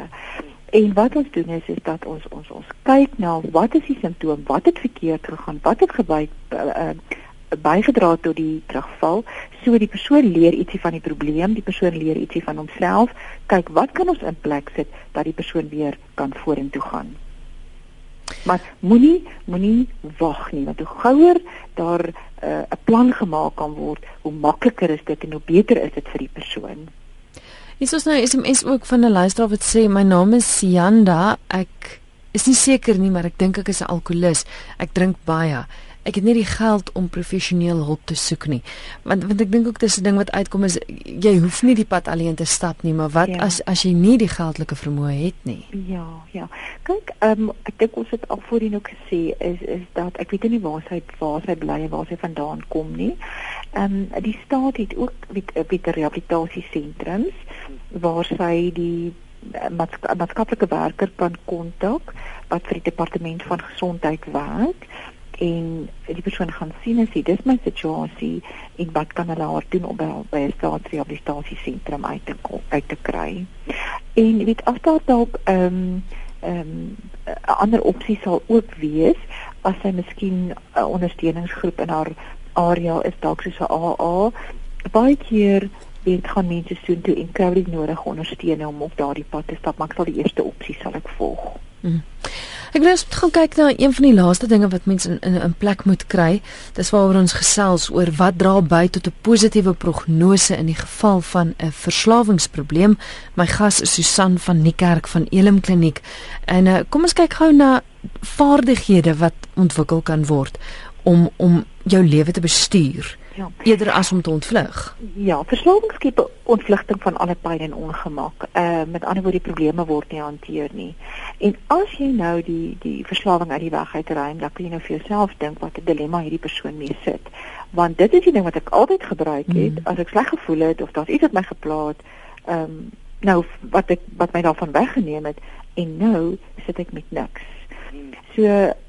En 0.69 0.93
wat 0.93 1.15
ons 1.15 1.31
doen 1.31 1.49
is 1.49 1.65
is 1.65 1.83
dat 1.83 2.05
ons 2.05 2.23
ons 2.29 2.49
ons 2.49 2.65
kyk 2.81 3.17
na 3.17 3.41
wat 3.51 3.75
is 3.75 3.85
die 3.85 3.97
simptoom, 4.01 4.43
wat 4.45 4.65
het 4.65 4.79
verkeerd 4.79 5.27
gegaan, 5.27 5.59
wat 5.61 5.79
het 5.79 5.91
gebeur 5.91 6.27
uh, 6.49 6.89
bygedra 7.57 8.15
tot 8.21 8.35
die 8.35 8.63
terugval. 8.67 9.23
So 9.63 9.77
die 9.77 9.91
persoon 9.91 10.31
leer 10.31 10.53
ietsie 10.53 10.79
van 10.79 10.91
die 10.91 11.03
probleem, 11.03 11.53
die 11.53 11.65
persoon 11.65 11.97
leer 11.97 12.17
ietsie 12.17 12.43
van 12.43 12.57
homself. 12.57 13.13
Kyk, 13.51 13.69
wat 13.69 13.91
kan 13.91 14.09
ons 14.09 14.21
in 14.21 14.37
plek 14.41 14.71
sit 14.75 14.87
dat 15.13 15.23
die 15.23 15.33
persoon 15.33 15.69
weer 15.69 15.97
kan 16.15 16.33
vorentoe 16.43 16.81
gaan? 16.81 17.15
Maar 18.43 18.61
moenie 18.79 19.23
moenie 19.45 19.87
wag 20.17 20.51
nie, 20.51 20.65
want 20.65 20.79
hoe 20.79 20.87
gouer 21.01 21.41
daar 21.73 22.05
eh, 22.05 22.49
'n 22.49 22.65
uh, 22.73 22.79
plan 22.83 23.13
gemaak 23.13 23.55
kan 23.55 23.73
word, 23.73 24.05
hoe 24.21 24.31
makliker 24.31 24.89
is 24.89 25.03
dit 25.03 25.23
en 25.23 25.31
hoe 25.31 25.41
beter 25.45 25.81
is 25.81 25.91
dit 25.93 26.07
vir 26.07 26.19
die 26.19 26.33
persoon. 26.33 26.87
Is 27.77 27.93
ons 27.93 28.05
nou 28.05 28.25
SMS 28.25 28.65
ook 28.65 28.85
van 28.85 28.99
'n 28.99 29.11
luisteraar 29.11 29.49
wat 29.49 29.75
sê 29.75 29.89
my 29.89 30.03
naam 30.03 30.33
is 30.33 30.57
Sianda, 30.57 31.37
ek 31.47 31.99
is 32.31 32.45
nie 32.45 32.55
seker 32.55 32.97
nie, 32.97 33.09
maar 33.09 33.25
ek 33.25 33.37
dink 33.37 33.57
ek 33.57 33.67
is 33.67 33.81
'n 33.81 33.91
alkolikus. 33.91 34.45
Ek 34.77 34.93
drink 34.93 35.15
baie 35.25 35.65
ek 36.05 36.19
het 36.19 36.25
nie 36.25 36.35
die 36.37 36.45
geld 36.45 36.91
om 36.93 37.09
professioneel 37.09 37.81
hulp 37.85 38.05
te 38.05 38.15
soek 38.15 38.45
nie. 38.51 38.61
Want 39.03 39.25
want 39.25 39.41
ek 39.41 39.51
dink 39.51 39.67
ook 39.67 39.79
dis 39.81 39.97
'n 39.97 40.03
ding 40.03 40.17
wat 40.21 40.31
uitkom 40.31 40.63
is 40.63 40.77
jy 41.03 41.37
hoef 41.39 41.61
nie 41.63 41.75
die 41.75 41.85
pad 41.85 42.07
alleen 42.07 42.35
te 42.35 42.45
stap 42.45 42.83
nie, 42.83 42.93
maar 42.93 43.09
wat 43.09 43.27
ja. 43.27 43.39
as 43.41 43.63
as 43.65 43.83
jy 43.83 43.93
nie 43.93 44.17
die 44.17 44.29
geldelike 44.29 44.75
vermoë 44.75 45.15
het 45.23 45.39
nie? 45.43 45.65
Ja, 45.87 46.05
ja. 46.31 46.47
Kyk, 46.83 47.11
ehm 47.19 47.49
um, 47.49 47.51
ek 47.63 47.79
dink 47.79 47.97
ons 47.97 48.09
het 48.09 48.27
al 48.27 48.41
voorheen 48.47 48.75
ook 48.75 48.89
gesê 48.89 49.33
is 49.39 49.61
is 49.61 49.81
dat 49.93 50.17
ek 50.17 50.31
weet 50.31 50.49
nie 50.49 50.61
waar 50.61 50.83
sy 50.89 51.01
waar 51.19 51.41
sy 51.45 51.55
bly 51.55 51.79
en 51.81 51.89
waar 51.89 52.05
sy 52.05 52.17
vandaan 52.17 52.61
kom 52.67 52.95
nie. 52.95 53.17
Ehm 53.73 54.05
um, 54.13 54.23
die 54.23 54.37
staat 54.45 54.77
het 54.77 54.95
ook 54.95 55.13
weet 55.29 55.51
weet 55.69 55.87
rehabilitasiesentrums 55.87 57.33
waar 57.89 58.25
sy 58.25 58.71
die 58.73 59.13
eh, 59.51 59.69
maatskaplike 60.17 60.67
werker 60.67 61.11
kan 61.15 61.35
kontak 61.45 62.13
wat 62.47 62.61
vir 62.67 62.73
die 62.73 62.89
departement 62.91 63.43
van 63.43 63.61
gesondheid 63.61 64.25
werk 64.31 64.87
en 65.39 65.89
die 66.05 66.21
persoon 66.21 66.51
gaan 66.51 66.71
sien 66.83 66.99
as 66.99 67.11
dit 67.13 67.29
is 67.29 67.43
my 67.43 67.57
situasie 67.63 68.43
en 68.75 68.91
wat 68.91 69.13
kan 69.13 69.27
hulle 69.27 69.47
haar 69.51 69.65
doen 69.69 69.85
om 69.85 69.97
by 69.97 70.39
'n 70.39 70.53
staatsrehabilitasie 70.57 71.57
sentrum 71.57 72.05
uit 72.05 72.25
te 72.25 72.35
uit 72.69 72.87
te 72.87 72.97
kry. 73.01 73.45
En 74.13 74.45
weet 74.45 74.65
as 74.65 74.81
daar 74.81 75.01
dalk 75.05 75.39
ehm 75.43 75.65
um, 75.65 76.03
ehm 76.39 76.59
um, 76.59 76.95
ander 77.41 77.81
opsie 77.81 78.19
sal 78.23 78.43
ook 78.47 78.75
wees 78.75 79.19
as 79.61 79.75
sy 79.81 79.91
miskien 79.91 80.53
'n 80.75 80.83
ondersteuningsgroep 80.83 81.79
in 81.79 81.89
haar 81.89 82.11
area 82.53 83.01
is 83.01 83.17
dalk 83.19 83.41
soos 83.41 83.59
'n 83.59 83.71
AA 83.71 84.31
baie 84.91 85.17
keer 85.17 85.69
weet 86.03 86.27
gaan 86.27 86.47
mense 86.47 86.75
soheen 86.75 87.01
toe 87.01 87.15
en 87.15 87.31
kry 87.31 87.53
die 87.53 87.67
nodige 87.67 88.09
ondersteuning 88.09 88.67
om 88.67 88.81
op 88.81 88.97
daardie 88.97 89.25
pad 89.29 89.47
te 89.47 89.55
stap 89.55 89.77
maar 89.77 89.89
ek 89.89 89.95
sal 89.95 90.05
die 90.05 90.17
eerste 90.21 90.43
opsie 90.43 90.77
sal 90.81 90.93
ek 90.93 91.09
volg. 91.17 91.64
Hmm. 91.85 92.01
Ek 92.73 92.81
wil 92.81 92.89
net 92.89 93.13
gaan 93.13 93.31
kyk 93.31 93.55
na 93.59 93.67
een 93.77 93.91
van 93.93 94.05
die 94.07 94.13
laaste 94.17 94.47
dinge 94.49 94.67
wat 94.71 94.87
mense 94.89 95.09
in, 95.09 95.19
in 95.21 95.35
'n 95.37 95.53
plek 95.57 95.85
moet 95.85 96.07
kry. 96.07 96.41
Dis 96.73 96.89
waaroor 96.89 97.19
ons 97.21 97.37
gesels 97.37 97.89
oor 97.93 98.09
wat 98.17 98.39
dra 98.41 98.61
by 98.61 98.87
tot 98.87 99.07
'n 99.07 99.13
positiewe 99.21 99.73
prognose 99.73 100.57
in 100.57 100.65
die 100.65 100.75
geval 100.75 101.21
van 101.21 101.53
'n 101.57 101.71
verslawingsprobleem. 101.71 102.97
My 103.35 103.45
gas 103.45 103.81
is 103.81 103.93
Susan 103.93 104.39
van 104.39 104.61
Niekerk 104.61 105.07
van 105.07 105.27
Elim 105.29 105.59
Kliniek. 105.61 106.01
En 106.45 106.65
uh, 106.65 106.79
kom 106.89 107.01
ons 107.01 107.13
kyk 107.13 107.33
gou 107.33 107.53
na 107.53 107.83
vaardighede 108.21 109.15
wat 109.15 109.33
ontwikkel 109.53 110.01
kan 110.01 110.25
word 110.25 110.57
om 111.03 111.29
om 111.37 111.65
jou 111.83 112.07
lewe 112.07 112.31
te 112.31 112.41
bestuur. 112.41 113.17
Ja. 113.35 113.51
Eerder 113.63 113.91
as 113.91 114.11
om 114.11 114.21
te 114.21 114.29
ontvlug. 114.29 114.97
Ja, 115.13 115.43
verslawing 115.43 115.91
skep 115.93 116.29
ontvlugting 116.43 117.01
van 117.01 117.17
alle 117.17 117.35
pyn 117.41 117.59
en 117.59 117.73
ongemak. 117.73 118.45
Uh 118.53 118.83
met 118.87 119.03
ander 119.03 119.23
woorde 119.23 119.41
die 119.41 119.51
probleme 119.51 119.85
word 119.85 120.11
nie 120.11 120.21
hanteer 120.21 120.69
nie. 120.71 120.95
En 121.37 121.55
as 121.67 121.97
jy 121.97 122.07
nou 122.15 122.41
die 122.43 122.77
die 122.79 123.05
verslawing 123.05 123.51
uit 123.51 123.59
die 123.59 123.69
weg 123.69 123.95
uitruim, 123.95 124.37
dan 124.39 124.53
kan 124.53 124.65
jy 124.65 124.71
nou 124.71 124.81
vir 124.81 124.97
jouself 124.97 125.33
dink 125.37 125.59
wat 125.59 125.77
'n 125.77 125.85
dilemma 125.85 126.21
hierdie 126.21 126.39
persoon 126.39 126.77
mee 126.77 126.97
sit. 127.03 127.27
Want 127.69 127.97
dit 127.97 128.13
is 128.13 128.23
die 128.23 128.31
ding 128.31 128.43
wat 128.43 128.55
ek 128.55 128.69
altyd 128.69 129.03
gebruik 129.03 129.47
het 129.47 129.75
mm. 129.75 129.83
as 129.83 129.97
ek 129.97 130.09
sleg 130.09 130.29
gevoel 130.29 130.59
het 130.59 130.81
of 130.81 130.91
daar's 130.91 131.11
iets 131.11 131.21
wat 131.27 131.31
my 131.31 131.43
gepla 131.43 131.87
het, 131.87 132.01
ehm 132.45 132.61
um, 132.61 132.89
nou 133.19 133.43
wat 133.59 133.89
ek 133.89 133.99
wat 134.17 134.31
my 134.31 134.41
daarvan 134.41 134.71
weggeneem 134.71 135.25
het 135.25 135.37
en 135.73 135.97
nou 135.97 136.37
sit 136.65 136.79
ek 136.79 136.91
met 136.91 137.05
niks. 137.09 137.43
Mm. 137.91 138.13
So 138.35 138.41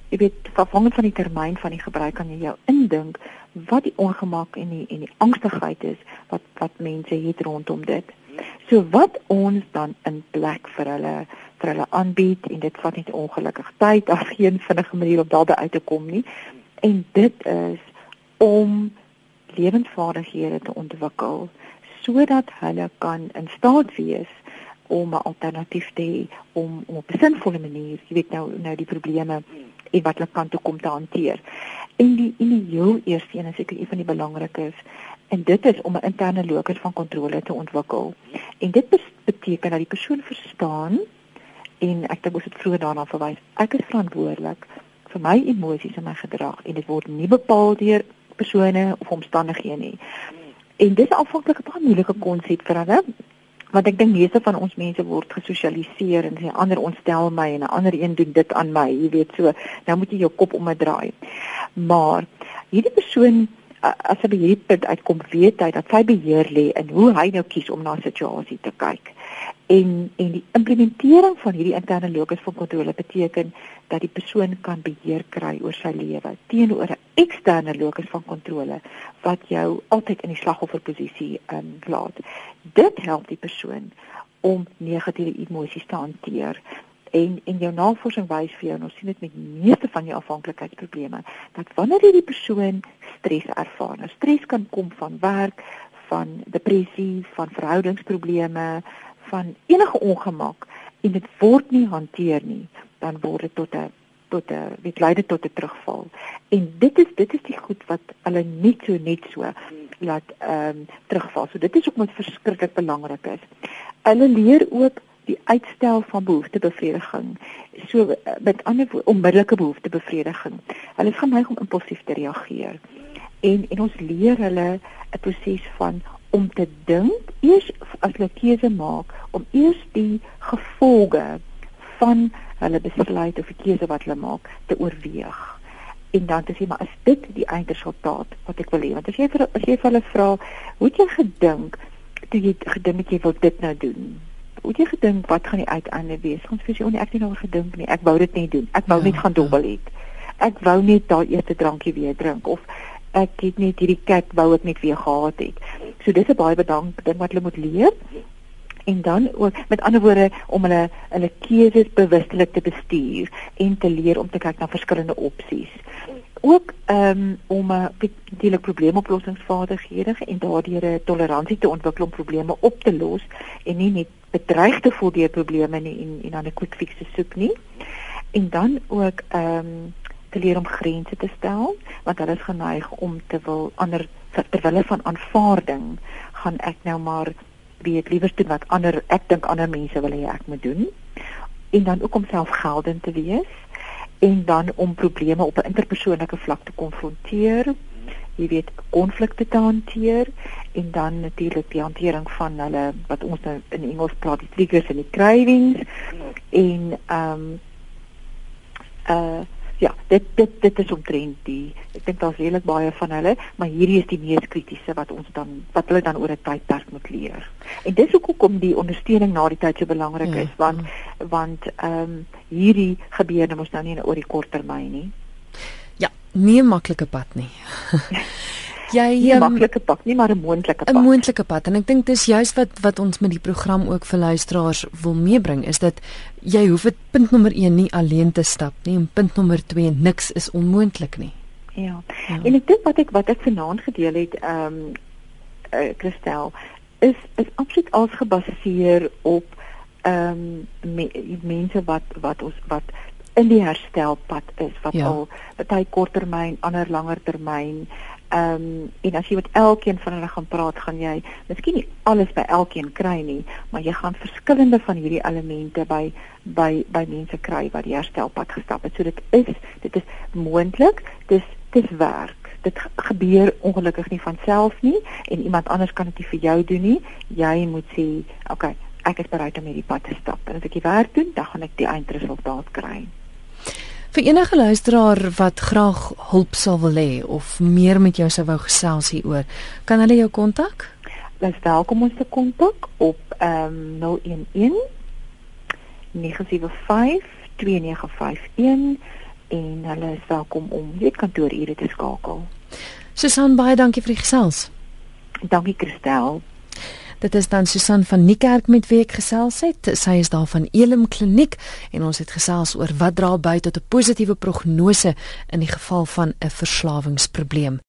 jy 0.09 0.18
weet 0.18 0.54
afhangend 0.54 0.94
van 0.94 1.04
die 1.04 1.12
termyn 1.12 1.56
van 1.56 1.70
die 1.70 1.82
gebruik 1.82 2.14
kan 2.14 2.30
jy 2.30 2.38
jou 2.38 2.54
indink 2.64 3.18
wat 3.64 3.82
die 3.82 3.92
ongemak 3.96 4.56
en 4.56 4.68
die 4.68 4.84
en 4.88 4.98
die 4.98 5.14
angstigheid 5.16 5.84
is 5.84 5.96
wat 6.28 6.40
wat 6.58 6.70
mense 6.76 7.14
het 7.14 7.40
rondom 7.40 7.84
dit. 7.84 8.04
So 8.68 8.84
wat 8.90 9.18
ons 9.26 9.64
dan 9.70 9.94
in 10.02 10.24
plek 10.30 10.68
vir 10.76 10.90
hulle 10.96 11.14
vir 11.56 11.72
hulle 11.72 11.86
aanbied 11.88 12.46
en 12.52 12.60
dit 12.60 12.80
vat 12.82 12.96
net 12.96 13.10
ongelukkig 13.10 13.72
tyd 13.76 14.10
af 14.10 14.28
geen 14.36 14.60
vinnige 14.60 14.96
manier 14.96 15.20
om 15.20 15.28
daarby 15.28 15.52
uit 15.52 15.72
te 15.72 15.80
kom 15.80 16.10
nie. 16.10 16.24
En 16.80 17.04
dit 17.12 17.46
is 17.46 17.80
om 18.36 18.92
lewensvaardighede 19.56 20.58
te 20.58 20.74
ontwikkel 20.74 21.48
sodat 22.02 22.50
hulle 22.60 22.90
kan 22.98 23.30
in 23.32 23.48
staat 23.56 23.94
wees 23.96 24.32
om 24.86 25.14
'n 25.14 25.24
alternatief 25.30 25.90
te 25.94 26.02
hê 26.02 26.34
om, 26.52 26.82
om 26.86 26.96
op 26.96 27.10
'n 27.10 27.18
sinvolle 27.18 27.58
manier, 27.58 27.98
jy 28.08 28.14
weet 28.14 28.30
nou 28.30 28.52
nou 28.58 28.76
die 28.76 28.86
probleme 28.86 29.42
en 29.90 30.02
wat 30.02 30.18
hulle 30.18 30.28
kan 30.32 30.48
toe 30.48 30.60
kom 30.62 30.80
te 30.80 30.88
hanteer. 30.88 31.40
En 31.96 32.14
die 32.16 32.35
en 32.38 32.48
die 32.48 32.66
heel 32.70 33.00
eerste 33.04 33.38
een 33.38 33.46
is 33.46 33.54
seker 33.54 33.80
een 33.80 33.87
van 33.87 33.96
die 33.96 34.06
belangrikes 34.06 34.74
en 35.28 35.42
dit 35.42 35.66
is 35.66 35.80
om 35.80 35.96
'n 35.96 36.04
interne 36.04 36.44
locus 36.44 36.78
van 36.78 36.92
kontrole 36.92 37.42
te 37.42 37.52
ontwikkel. 37.52 38.14
En 38.59 38.70
dit 38.70 38.87
beteken 39.24 39.70
dat 39.70 39.78
die 39.78 39.88
persoon 39.88 40.20
verstaan 40.20 40.98
en 41.78 42.09
ek 42.09 42.22
dink 42.22 42.35
ons 42.35 42.44
het 42.44 42.54
vroeër 42.54 42.78
daarna 42.78 43.04
verwys. 43.06 43.37
Ek 43.54 43.74
is 43.74 43.85
verantwoordelik 43.88 44.66
vir 45.12 45.20
my 45.20 45.42
emosies 45.46 45.96
en 45.96 46.04
my 46.04 46.14
gedrag 46.14 46.62
en 46.62 46.74
dit 46.74 46.87
word 46.87 47.06
nie 47.06 47.28
bepaal 47.28 47.76
deur 47.76 48.04
persone 48.37 48.96
of 48.98 49.11
omstandighede 49.11 49.76
nie. 49.76 49.98
En 50.76 50.94
dis 50.94 51.09
'n 51.09 51.26
baie 51.30 51.80
moeilike 51.80 52.14
konsep 52.18 52.62
vir 52.62 52.76
hulle 52.76 53.04
want 53.72 53.87
ek 53.87 53.98
dink 53.98 54.12
meeste 54.14 54.40
van 54.40 54.57
ons 54.57 54.74
mense 54.76 55.02
word 55.05 55.33
gesosialiseer 55.33 56.24
en 56.29 56.38
sê 56.38 56.52
ander 56.52 56.79
ontstel 56.79 57.31
my 57.31 57.48
en 57.55 57.64
'n 57.66 57.74
ander 57.79 57.94
een 57.94 58.14
doen 58.14 58.33
dit 58.33 58.52
aan 58.52 58.72
my, 58.72 58.88
jy 58.90 59.11
weet 59.11 59.31
so. 59.37 59.52
Nou 59.87 59.98
moet 59.98 60.11
jy 60.11 60.18
jou 60.18 60.31
kop 60.31 60.55
omdraai. 60.55 61.12
Maar 61.74 62.24
hierdie 62.70 62.94
persoon 62.94 63.48
as 63.83 64.22
hy 64.22 64.31
by 64.33 64.38
hierdie 64.40 64.66
punt 64.70 64.87
uitkom, 64.87 65.20
weet 65.31 65.61
hy 65.62 65.70
dat 65.74 65.90
sy 65.90 66.02
beheer 66.05 66.48
lê 66.50 66.70
in 66.81 66.88
hoe 66.94 67.12
hy 67.18 67.29
nou 67.35 67.42
kies 67.42 67.70
om 67.70 67.83
na 67.83 67.94
'n 67.94 68.02
situasie 68.02 68.59
te 68.62 68.72
kyk. 68.76 69.12
En 69.66 70.11
en 70.16 70.31
die 70.33 70.44
implementering 70.52 71.37
van 71.38 71.52
hierdie 71.52 71.74
interne 71.74 72.11
locus 72.11 72.42
van 72.42 72.55
kontrole 72.55 72.92
beteken 72.94 73.52
dat 73.88 74.01
die 74.01 74.12
persoon 74.12 74.57
kan 74.61 74.83
beheer 74.83 75.25
kry 75.29 75.59
oor 75.62 75.75
sy 75.75 75.92
lewe 75.94 76.37
teenoor 76.53 76.90
'n 76.90 77.22
eksterne 77.22 77.76
locus 77.78 78.09
van 78.11 78.24
kontrole 78.24 78.80
wat 79.22 79.41
jou 79.49 79.80
altyd 79.89 80.22
in 80.22 80.28
die 80.28 80.43
slagofferposisie 80.43 81.41
um, 81.53 81.78
laat. 81.87 82.18
Dit 82.62 82.99
help 82.99 83.28
die 83.28 83.41
persoon 83.41 83.93
om 84.41 84.66
negatiewe 84.76 85.34
emosies 85.47 85.87
te 85.87 85.95
hanteer 85.95 86.61
en 87.11 87.41
en 87.45 87.59
jou 87.59 87.72
navorsing 87.72 88.28
wys 88.28 88.55
vir 88.59 88.68
jou 88.68 88.76
en 88.76 88.87
ons 88.89 88.97
sien 88.99 89.11
dit 89.12 89.20
met 89.20 89.34
meeste 89.64 89.89
van 89.89 90.05
jou 90.05 90.16
afhanklikheidsprobleme 90.18 91.22
dat 91.59 91.74
wanneer 91.74 92.05
jy 92.05 92.12
die 92.18 92.28
persoon 92.30 92.80
stres 93.18 93.47
ervaar, 93.55 93.97
nou 93.99 94.11
stres 94.16 94.47
kan 94.47 94.66
kom 94.70 94.91
van 95.01 95.18
werk, 95.20 95.62
van 96.09 96.43
depressie, 96.47 97.24
van 97.34 97.49
verhoudingsprobleme, 97.51 98.82
van 99.30 99.55
enige 99.66 100.01
ongemak 100.01 100.66
en 101.01 101.12
dit 101.12 101.30
word 101.39 101.70
nie 101.70 101.87
hanteer 101.87 102.45
nie, 102.45 102.66
dan 103.07 103.22
word 103.22 103.46
dit 103.46 103.54
tot 103.54 103.74
'n 103.74 103.92
tot 104.28 104.50
'n 104.50 104.76
weet 104.82 105.00
lei 105.00 105.14
dit 105.14 105.28
tot 105.28 105.44
'n 105.44 105.54
terugval. 105.54 106.07
En 106.48 106.62
dit 106.78 106.98
is 106.98 107.11
dit 107.14 107.34
is 107.34 107.42
die 107.42 107.59
goed 107.66 107.82
wat 107.86 108.04
hulle 108.22 108.44
net 108.44 108.78
so 108.86 108.98
net 109.11 109.22
so 109.32 109.52
laat 109.98 110.28
ehm 110.38 110.68
um, 110.68 110.86
terugval. 111.07 111.46
So 111.50 111.59
dit 111.59 111.76
is 111.76 111.88
ook 111.88 111.96
wat 111.96 112.18
verskriklik 112.20 112.74
belangrik 112.74 113.26
is. 113.26 113.42
Hulle 114.02 114.28
leer 114.28 114.66
ook 114.70 115.00
die 115.24 115.38
uitstel 115.44 116.04
van 116.09 116.24
behoeftebevrediging. 116.24 117.38
So 117.86 118.14
met 118.40 118.64
ander 118.64 118.86
woorde 118.90 119.07
onmiddellike 119.07 119.57
behoeftebevrediging. 119.57 120.54
Hulle 120.96 121.11
is 121.11 121.18
geneig 121.18 121.48
om 121.48 121.59
impulsief 121.61 122.02
te 122.04 122.12
reageer. 122.12 122.80
En 123.40 123.66
en 123.68 123.80
ons 123.80 123.94
leer 123.98 124.38
hulle 124.38 124.80
'n 125.11 125.20
proses 125.20 125.66
van 125.76 126.02
om 126.30 126.48
te 126.52 126.68
dink 126.84 127.30
eers 127.40 127.70
as 127.98 128.12
hulle 128.12 128.30
keuse 128.34 128.70
maak 128.70 129.12
om 129.30 129.46
eers 129.50 129.82
die 129.92 130.20
gevolge 130.38 131.40
van 131.99 132.30
hulle 132.59 132.80
besluit 132.80 133.38
of 133.38 133.51
die 133.53 133.62
keuse 133.64 133.88
wat 133.90 134.07
hulle 134.07 134.18
maak 134.20 134.51
te 134.66 134.78
oorweeg. 134.78 135.40
En 136.16 136.26
dan 136.26 136.44
te 136.44 136.55
sê 136.57 136.66
maar 136.66 136.82
is 136.84 136.94
dit 137.09 137.26
die 137.34 137.47
eindresultaat 137.47 138.38
wat 138.47 138.62
ek 138.62 138.70
wil 138.74 138.86
hê? 138.86 138.92
Want 138.97 139.11
as 139.11 139.18
jy 139.20 139.28
vir 139.32 139.47
as 139.47 139.66
jy 139.66 139.76
vir 139.76 139.90
hulle 139.90 140.03
vra, 140.12 140.28
hoe 140.78 140.88
het 140.88 141.03
jy 141.03 141.09
gedink 141.16 141.78
toe 142.30 142.40
jy 142.40 142.55
gedink 142.64 143.05
het 143.05 143.12
jy 143.14 143.20
wil 143.26 143.36
dit 143.40 143.61
nou 143.64 143.74
doen? 143.84 144.09
Hoe 144.62 144.72
het 144.72 144.80
jy 144.82 144.88
gedink 144.94 145.28
wat 145.32 145.47
gaan 145.47 145.62
die 145.62 145.68
uiteinde 145.68 146.18
wees? 146.22 146.47
Ons 146.51 146.64
sê 146.64 146.76
jy 146.76 146.88
nee, 146.90 147.03
ek 147.03 147.12
het 147.12 147.18
nie 147.18 147.24
nou 147.26 147.34
gedink 147.38 147.76
nie. 147.76 147.88
Ek 147.92 148.05
wou 148.09 148.16
dit 148.22 148.38
net 148.40 148.51
doen. 148.55 148.68
Ek 148.72 148.88
wou 148.92 149.01
ja, 149.03 149.09
net 149.11 149.20
gaan 149.22 149.34
ja. 149.34 149.40
dobbel 149.42 149.70
eet. 149.74 149.92
Ek 150.44 150.61
wou 150.64 150.78
net 150.84 151.09
daai 151.09 151.26
eerste 151.32 151.57
drankie 151.57 151.94
weer 151.97 152.16
drink 152.16 152.49
of 152.49 152.64
ek 153.16 153.44
het 153.44 153.61
net 153.61 153.78
hierdie 153.80 154.01
kat 154.09 154.32
wou 154.36 154.51
ek 154.57 154.64
net 154.68 154.80
weer 154.84 154.99
gehad 155.01 155.38
het. 155.40 155.61
So 156.05 156.12
dis 156.12 156.28
'n 156.28 156.36
baie 156.36 156.57
bedank 156.57 157.05
ding 157.05 157.18
wat 157.18 157.32
hulle 157.32 157.44
moet 157.44 157.57
leer. 157.57 157.92
En 158.87 159.03
dan 159.03 159.28
ook 159.34 159.55
met 159.68 159.80
ander 159.80 160.01
woorde 160.01 160.30
om 160.47 160.62
hulle 160.62 160.91
hulle 161.09 161.30
keuses 161.39 161.93
bewustelik 161.95 162.53
te 162.53 162.61
bestuur 162.61 163.30
en 163.55 163.78
te 163.78 163.91
leer 163.91 164.18
om 164.18 164.30
te 164.30 164.39
kyk 164.39 164.59
na 164.59 164.68
verskillende 164.68 165.16
opsies. 165.16 165.72
Ook 166.41 166.72
um, 166.87 167.39
om 167.47 167.70
uh, 167.70 167.87
natuurlik 168.30 168.61
probleemoplossingsvaardighede 168.61 170.14
en 170.18 170.39
daardeur 170.39 171.05
toleransie 171.05 171.59
te 171.59 171.68
ontwikkel 171.68 172.05
om 172.05 172.11
probleme 172.11 172.57
op 172.61 172.82
te 172.82 172.95
los 172.97 173.26
en 173.64 173.76
nie 173.76 173.91
net 173.91 174.12
bedreig 174.30 174.80
te 174.80 174.91
voel 174.91 175.12
deur 175.12 175.28
probleme 175.28 175.80
nie 175.80 175.99
en 176.05 176.18
en 176.22 176.30
dan 176.30 176.47
'n 176.47 176.55
quick 176.55 176.74
fix 176.74 176.93
te 176.99 177.07
soek 177.16 177.34
nie. 177.37 177.53
En 178.30 178.49
dan 178.49 178.78
ook 178.87 179.22
ehm 179.28 179.66
um, 179.66 179.95
te 180.28 180.39
leer 180.39 180.57
om 180.57 180.66
grense 180.66 181.16
te 181.16 181.28
stel 181.37 181.76
want 182.05 182.18
hulle 182.18 182.32
is 182.32 182.49
geneig 182.49 182.91
om 182.91 183.20
te 183.26 183.39
wil 183.43 183.72
ander 183.74 184.09
terwyl 184.51 184.82
van 184.82 185.05
aanvaarding 185.05 185.99
gaan 186.32 186.59
ek 186.59 186.76
nou 186.82 186.99
maar 187.01 187.32
weet 187.79 188.09
liewer 188.09 188.33
doen 188.35 188.47
wat 188.47 188.68
ander 188.68 189.03
ek 189.07 189.29
dink 189.29 189.47
ander 189.47 189.68
mense 189.68 190.01
wil 190.01 190.11
hê 190.11 190.24
ek 190.31 190.47
moet 190.47 190.62
doen. 190.62 190.87
En 191.70 191.85
dan 191.85 192.03
ook 192.03 192.14
om 192.14 192.27
selfgeldend 192.31 193.03
te 193.03 193.12
wees. 193.12 193.53
En 194.18 194.45
dan 194.45 194.72
om 194.74 194.95
probleme 194.95 195.45
op 195.45 195.59
'n 195.59 195.66
interpersoonlike 195.66 196.37
vlak 196.37 196.64
te 196.64 196.72
konfronteer. 196.74 197.74
Jy 198.35 198.49
weet 198.49 198.70
konflikte 198.91 199.49
te 199.49 199.59
hanteer. 199.59 200.27
En 200.72 200.91
dan 200.91 201.20
natuurlik 201.20 201.70
die 201.70 201.81
hantering 201.81 202.31
van 202.31 202.59
hulle 202.59 202.93
wat 203.07 203.24
ons 203.24 203.41
nou 203.41 203.61
in 203.68 203.91
Engels 203.91 204.12
praat 204.18 204.39
die 204.39 204.49
triggers 204.49 204.87
en 204.87 204.97
die 204.97 205.11
cravings. 205.11 205.81
En 206.49 206.99
ehm 207.07 207.33
um, 207.33 207.61
uh 209.09 209.41
ja, 209.79 209.95
dit 210.09 210.22
dit 210.35 210.51
dit 210.61 210.79
is 210.79 210.93
omtrent 210.93 211.37
die 211.45 211.74
ek 211.97 212.05
dink 212.07 212.20
daar's 212.20 212.39
redelik 212.41 212.64
baie 212.68 212.93
van 212.99 213.12
hulle, 213.16 213.35
maar 213.57 213.68
hierdie 213.72 213.99
is 214.01 214.09
die 214.11 214.20
mees 214.20 214.49
kritiese 214.53 214.95
wat 214.97 215.12
ons 215.12 215.29
dan 215.37 215.62
wat 215.77 215.89
hulle 215.91 216.03
dan 216.03 216.16
oor 216.16 216.33
'n 216.33 216.45
tydperk 216.49 216.91
moet 216.93 217.11
leer. 217.11 217.51
En 217.85 217.95
dis 217.95 218.12
hoekom 218.12 218.59
die 218.59 218.77
ondersteuning 218.77 219.33
na 219.33 219.49
die 219.49 219.59
tyd 219.59 219.79
so 219.79 219.87
belangrik 219.87 220.35
ja, 220.35 220.43
is 220.43 220.55
want 220.57 220.81
ja. 220.81 221.27
want 221.29 221.62
ehm 221.77 222.03
um, 222.03 222.27
hierdie 222.49 222.99
gebeure 223.11 223.57
mos 223.57 223.70
nou 223.70 223.83
nie 223.83 224.03
oor 224.03 224.14
die 224.14 224.27
kort 224.27 224.51
termyn 224.51 224.91
nie. 224.93 225.11
Ja, 225.97 226.11
nie 226.33 226.61
'n 226.62 226.68
maklike 226.68 227.07
pad 227.07 227.27
nie. 227.35 227.51
jy 228.93 229.33
'n 229.33 229.43
um, 229.43 229.53
maklike 229.53 229.81
pad, 229.81 230.05
nie 230.05 230.14
maar 230.14 230.31
'n 230.31 230.41
moontlike 230.41 230.85
pad. 230.85 230.95
'n 230.95 231.03
Moontlike 231.03 231.45
pad 231.45 231.66
en 231.66 231.74
ek 231.74 231.87
dink 231.87 232.07
dis 232.07 232.24
juist 232.24 232.55
wat 232.55 232.81
wat 232.81 232.99
ons 232.99 233.18
met 233.18 233.31
die 233.31 233.41
program 233.41 233.89
ook 233.89 234.05
vir 234.05 234.18
luisteraars 234.18 234.85
wil 235.03 235.14
meebring 235.14 235.66
is 235.66 235.79
dat 235.79 236.01
jy 236.47 236.66
hoef 236.70 236.86
dit 236.86 236.99
punt 237.11 237.32
nommer 237.34 237.55
1 237.55 237.74
nie 237.74 237.88
alleen 237.92 238.30
te 238.32 238.44
stap 238.47 238.74
nie 238.86 238.94
en 238.97 239.09
punt 239.12 239.34
nommer 239.36 239.62
2 239.74 239.90
niks 239.90 240.30
is 240.38 240.51
onmoontlik 240.51 241.18
nie. 241.18 241.32
Ja. 241.74 242.01
ja. 242.28 242.38
En 242.42 242.55
ek 242.55 242.66
dink 242.70 242.86
wat 242.86 243.01
ek 243.03 243.12
wat 243.16 243.32
ek 243.32 243.42
vanaand 243.44 243.82
gedeel 243.88 244.22
het 244.22 244.38
ehm 244.40 244.78
um, 244.78 244.94
uh, 245.74 245.90
Christel 245.99 246.53
is 247.05 247.18
is 247.36 247.51
absoluut 247.55 247.90
als 247.90 248.14
gebaseer 248.20 249.11
op 249.22 249.59
ehm 250.07 250.44
um, 250.82 250.94
me, 250.94 251.11
mense 251.42 251.82
wat 251.84 252.16
wat 252.20 252.42
ons 252.42 252.62
wat 252.70 252.94
in 253.36 253.51
die 253.51 253.61
herstelpad 253.62 254.55
is 254.64 254.76
wat 254.82 254.94
ja. 254.97 255.11
al 255.11 255.26
baie 255.66 255.86
korttermyn, 255.90 256.57
ander 256.61 256.88
langer 256.88 257.20
termyn 257.22 257.84
Ehm 258.29 258.55
um, 258.55 258.93
en 259.01 259.14
as 259.14 259.29
jy 259.29 259.37
met 259.39 259.49
elkeen 259.53 259.99
van 259.99 260.12
hulle 260.12 260.29
gaan 260.29 260.47
praat, 260.51 260.79
gaan 260.83 260.99
jy 260.99 261.22
miskien 261.47 261.74
nie 261.79 261.85
alles 262.11 262.33
by 262.35 262.43
elkeen 262.57 262.89
kry 262.93 263.20
nie, 263.22 263.45
maar 263.70 263.85
jy 263.87 263.93
gaan 263.95 264.16
verskillende 264.18 264.81
van 264.83 264.99
hierdie 264.99 265.22
elemente 265.22 265.85
by 265.87 266.12
by 266.43 266.85
by 266.91 267.05
mense 267.09 267.39
kry 267.47 267.68
wat 267.74 267.87
die 267.87 267.95
herstelpad 267.95 268.51
gestap 268.57 268.83
het. 268.83 268.95
So 268.97 269.07
dit 269.07 269.20
is 269.31 269.53
dit 269.85 269.97
is 269.97 270.03
moontlik, 270.33 271.05
dis 271.31 271.47
dis 271.77 271.91
werk. 272.01 272.51
Dit 272.66 272.81
gebeur 272.97 273.53
ongelukkig 273.61 274.11
nie 274.11 274.20
van 274.20 274.39
self 274.45 274.74
nie 274.83 274.99
en 275.24 275.43
iemand 275.43 275.68
anders 275.68 275.93
kan 275.93 276.11
dit 276.11 276.27
vir 276.27 276.41
jou 276.49 276.64
doen 276.64 276.83
nie. 276.83 277.01
Jy 277.29 277.66
moet 277.66 277.87
sê, 277.95 278.07
"Oké, 278.51 278.53
okay, 278.53 278.77
ek 279.03 279.18
is 279.18 279.29
bereid 279.29 279.59
om 279.59 279.64
hierdie 279.64 279.87
pad 279.87 280.03
te 280.03 280.16
stap." 280.20 280.39
En 280.45 280.57
as 280.57 280.64
ek 280.64 280.72
die 280.72 280.83
werk 280.83 281.14
doen, 281.14 281.31
dan 281.35 281.45
gaan 281.45 281.62
ek 281.62 281.77
die 281.77 281.87
eindresultaat 281.87 282.70
kry. 282.70 283.07
Vir 284.16 284.24
enige 284.24 284.56
luisteraar 284.56 285.18
wat 285.36 285.60
graag 285.60 285.98
hulp 286.30 286.54
sal 286.56 286.78
wil 286.80 286.94
hê 286.96 287.20
of 287.20 287.58
meer 287.60 287.98
met 288.00 288.16
jou 288.16 288.30
sou 288.32 288.46
wou 288.48 288.56
gesels 288.62 289.10
hieroor, 289.12 289.44
kan 289.84 290.00
hulle 290.00 290.16
jou 290.16 290.28
kontak? 290.32 290.86
Dis 291.42 291.58
welkom 291.60 292.06
om 292.06 292.14
te 292.16 292.24
kontak 292.24 292.88
op 292.96 293.36
ehm 293.36 294.00
um, 294.00 294.22
011 294.54 294.80
975 296.16 297.28
2951 297.60 298.96
en 299.48 299.84
hulle 299.84 300.12
is 300.14 300.24
welkom 300.32 300.72
om 300.72 300.88
dit 300.96 301.16
kantoor 301.16 301.52
ure 301.52 301.74
te 301.74 301.92
skakel. 301.92 302.46
Susan 303.12 303.60
baie 303.60 303.76
dankie 303.76 304.00
vir 304.00 304.14
die 304.14 304.22
gesels. 304.24 304.70
Dankie 305.42 305.76
Christel. 305.76 306.40
Dit 307.18 307.34
is 307.34 307.48
dan 307.48 307.66
Susan 307.66 308.04
van 308.04 308.24
Niekerk 308.24 308.66
met 308.66 308.86
wie 308.90 308.98
ek 309.00 309.14
gesels 309.16 309.62
het. 309.64 309.88
Sy 309.96 310.18
is 310.20 310.28
daar 310.28 310.44
van 310.46 310.66
Elim 310.76 311.06
Kliniek 311.08 311.56
en 311.96 312.04
ons 312.04 312.18
het 312.20 312.34
gesels 312.36 312.74
oor 312.76 312.92
wat 313.00 313.16
dra 313.16 313.38
by 313.40 313.56
tot 313.64 313.78
'n 313.80 313.88
positiewe 313.88 314.34
prognose 314.34 315.14
in 315.48 315.60
die 315.64 315.72
geval 315.72 316.04
van 316.04 316.34
'n 316.44 316.50
verslawingsprobleem. 316.50 317.80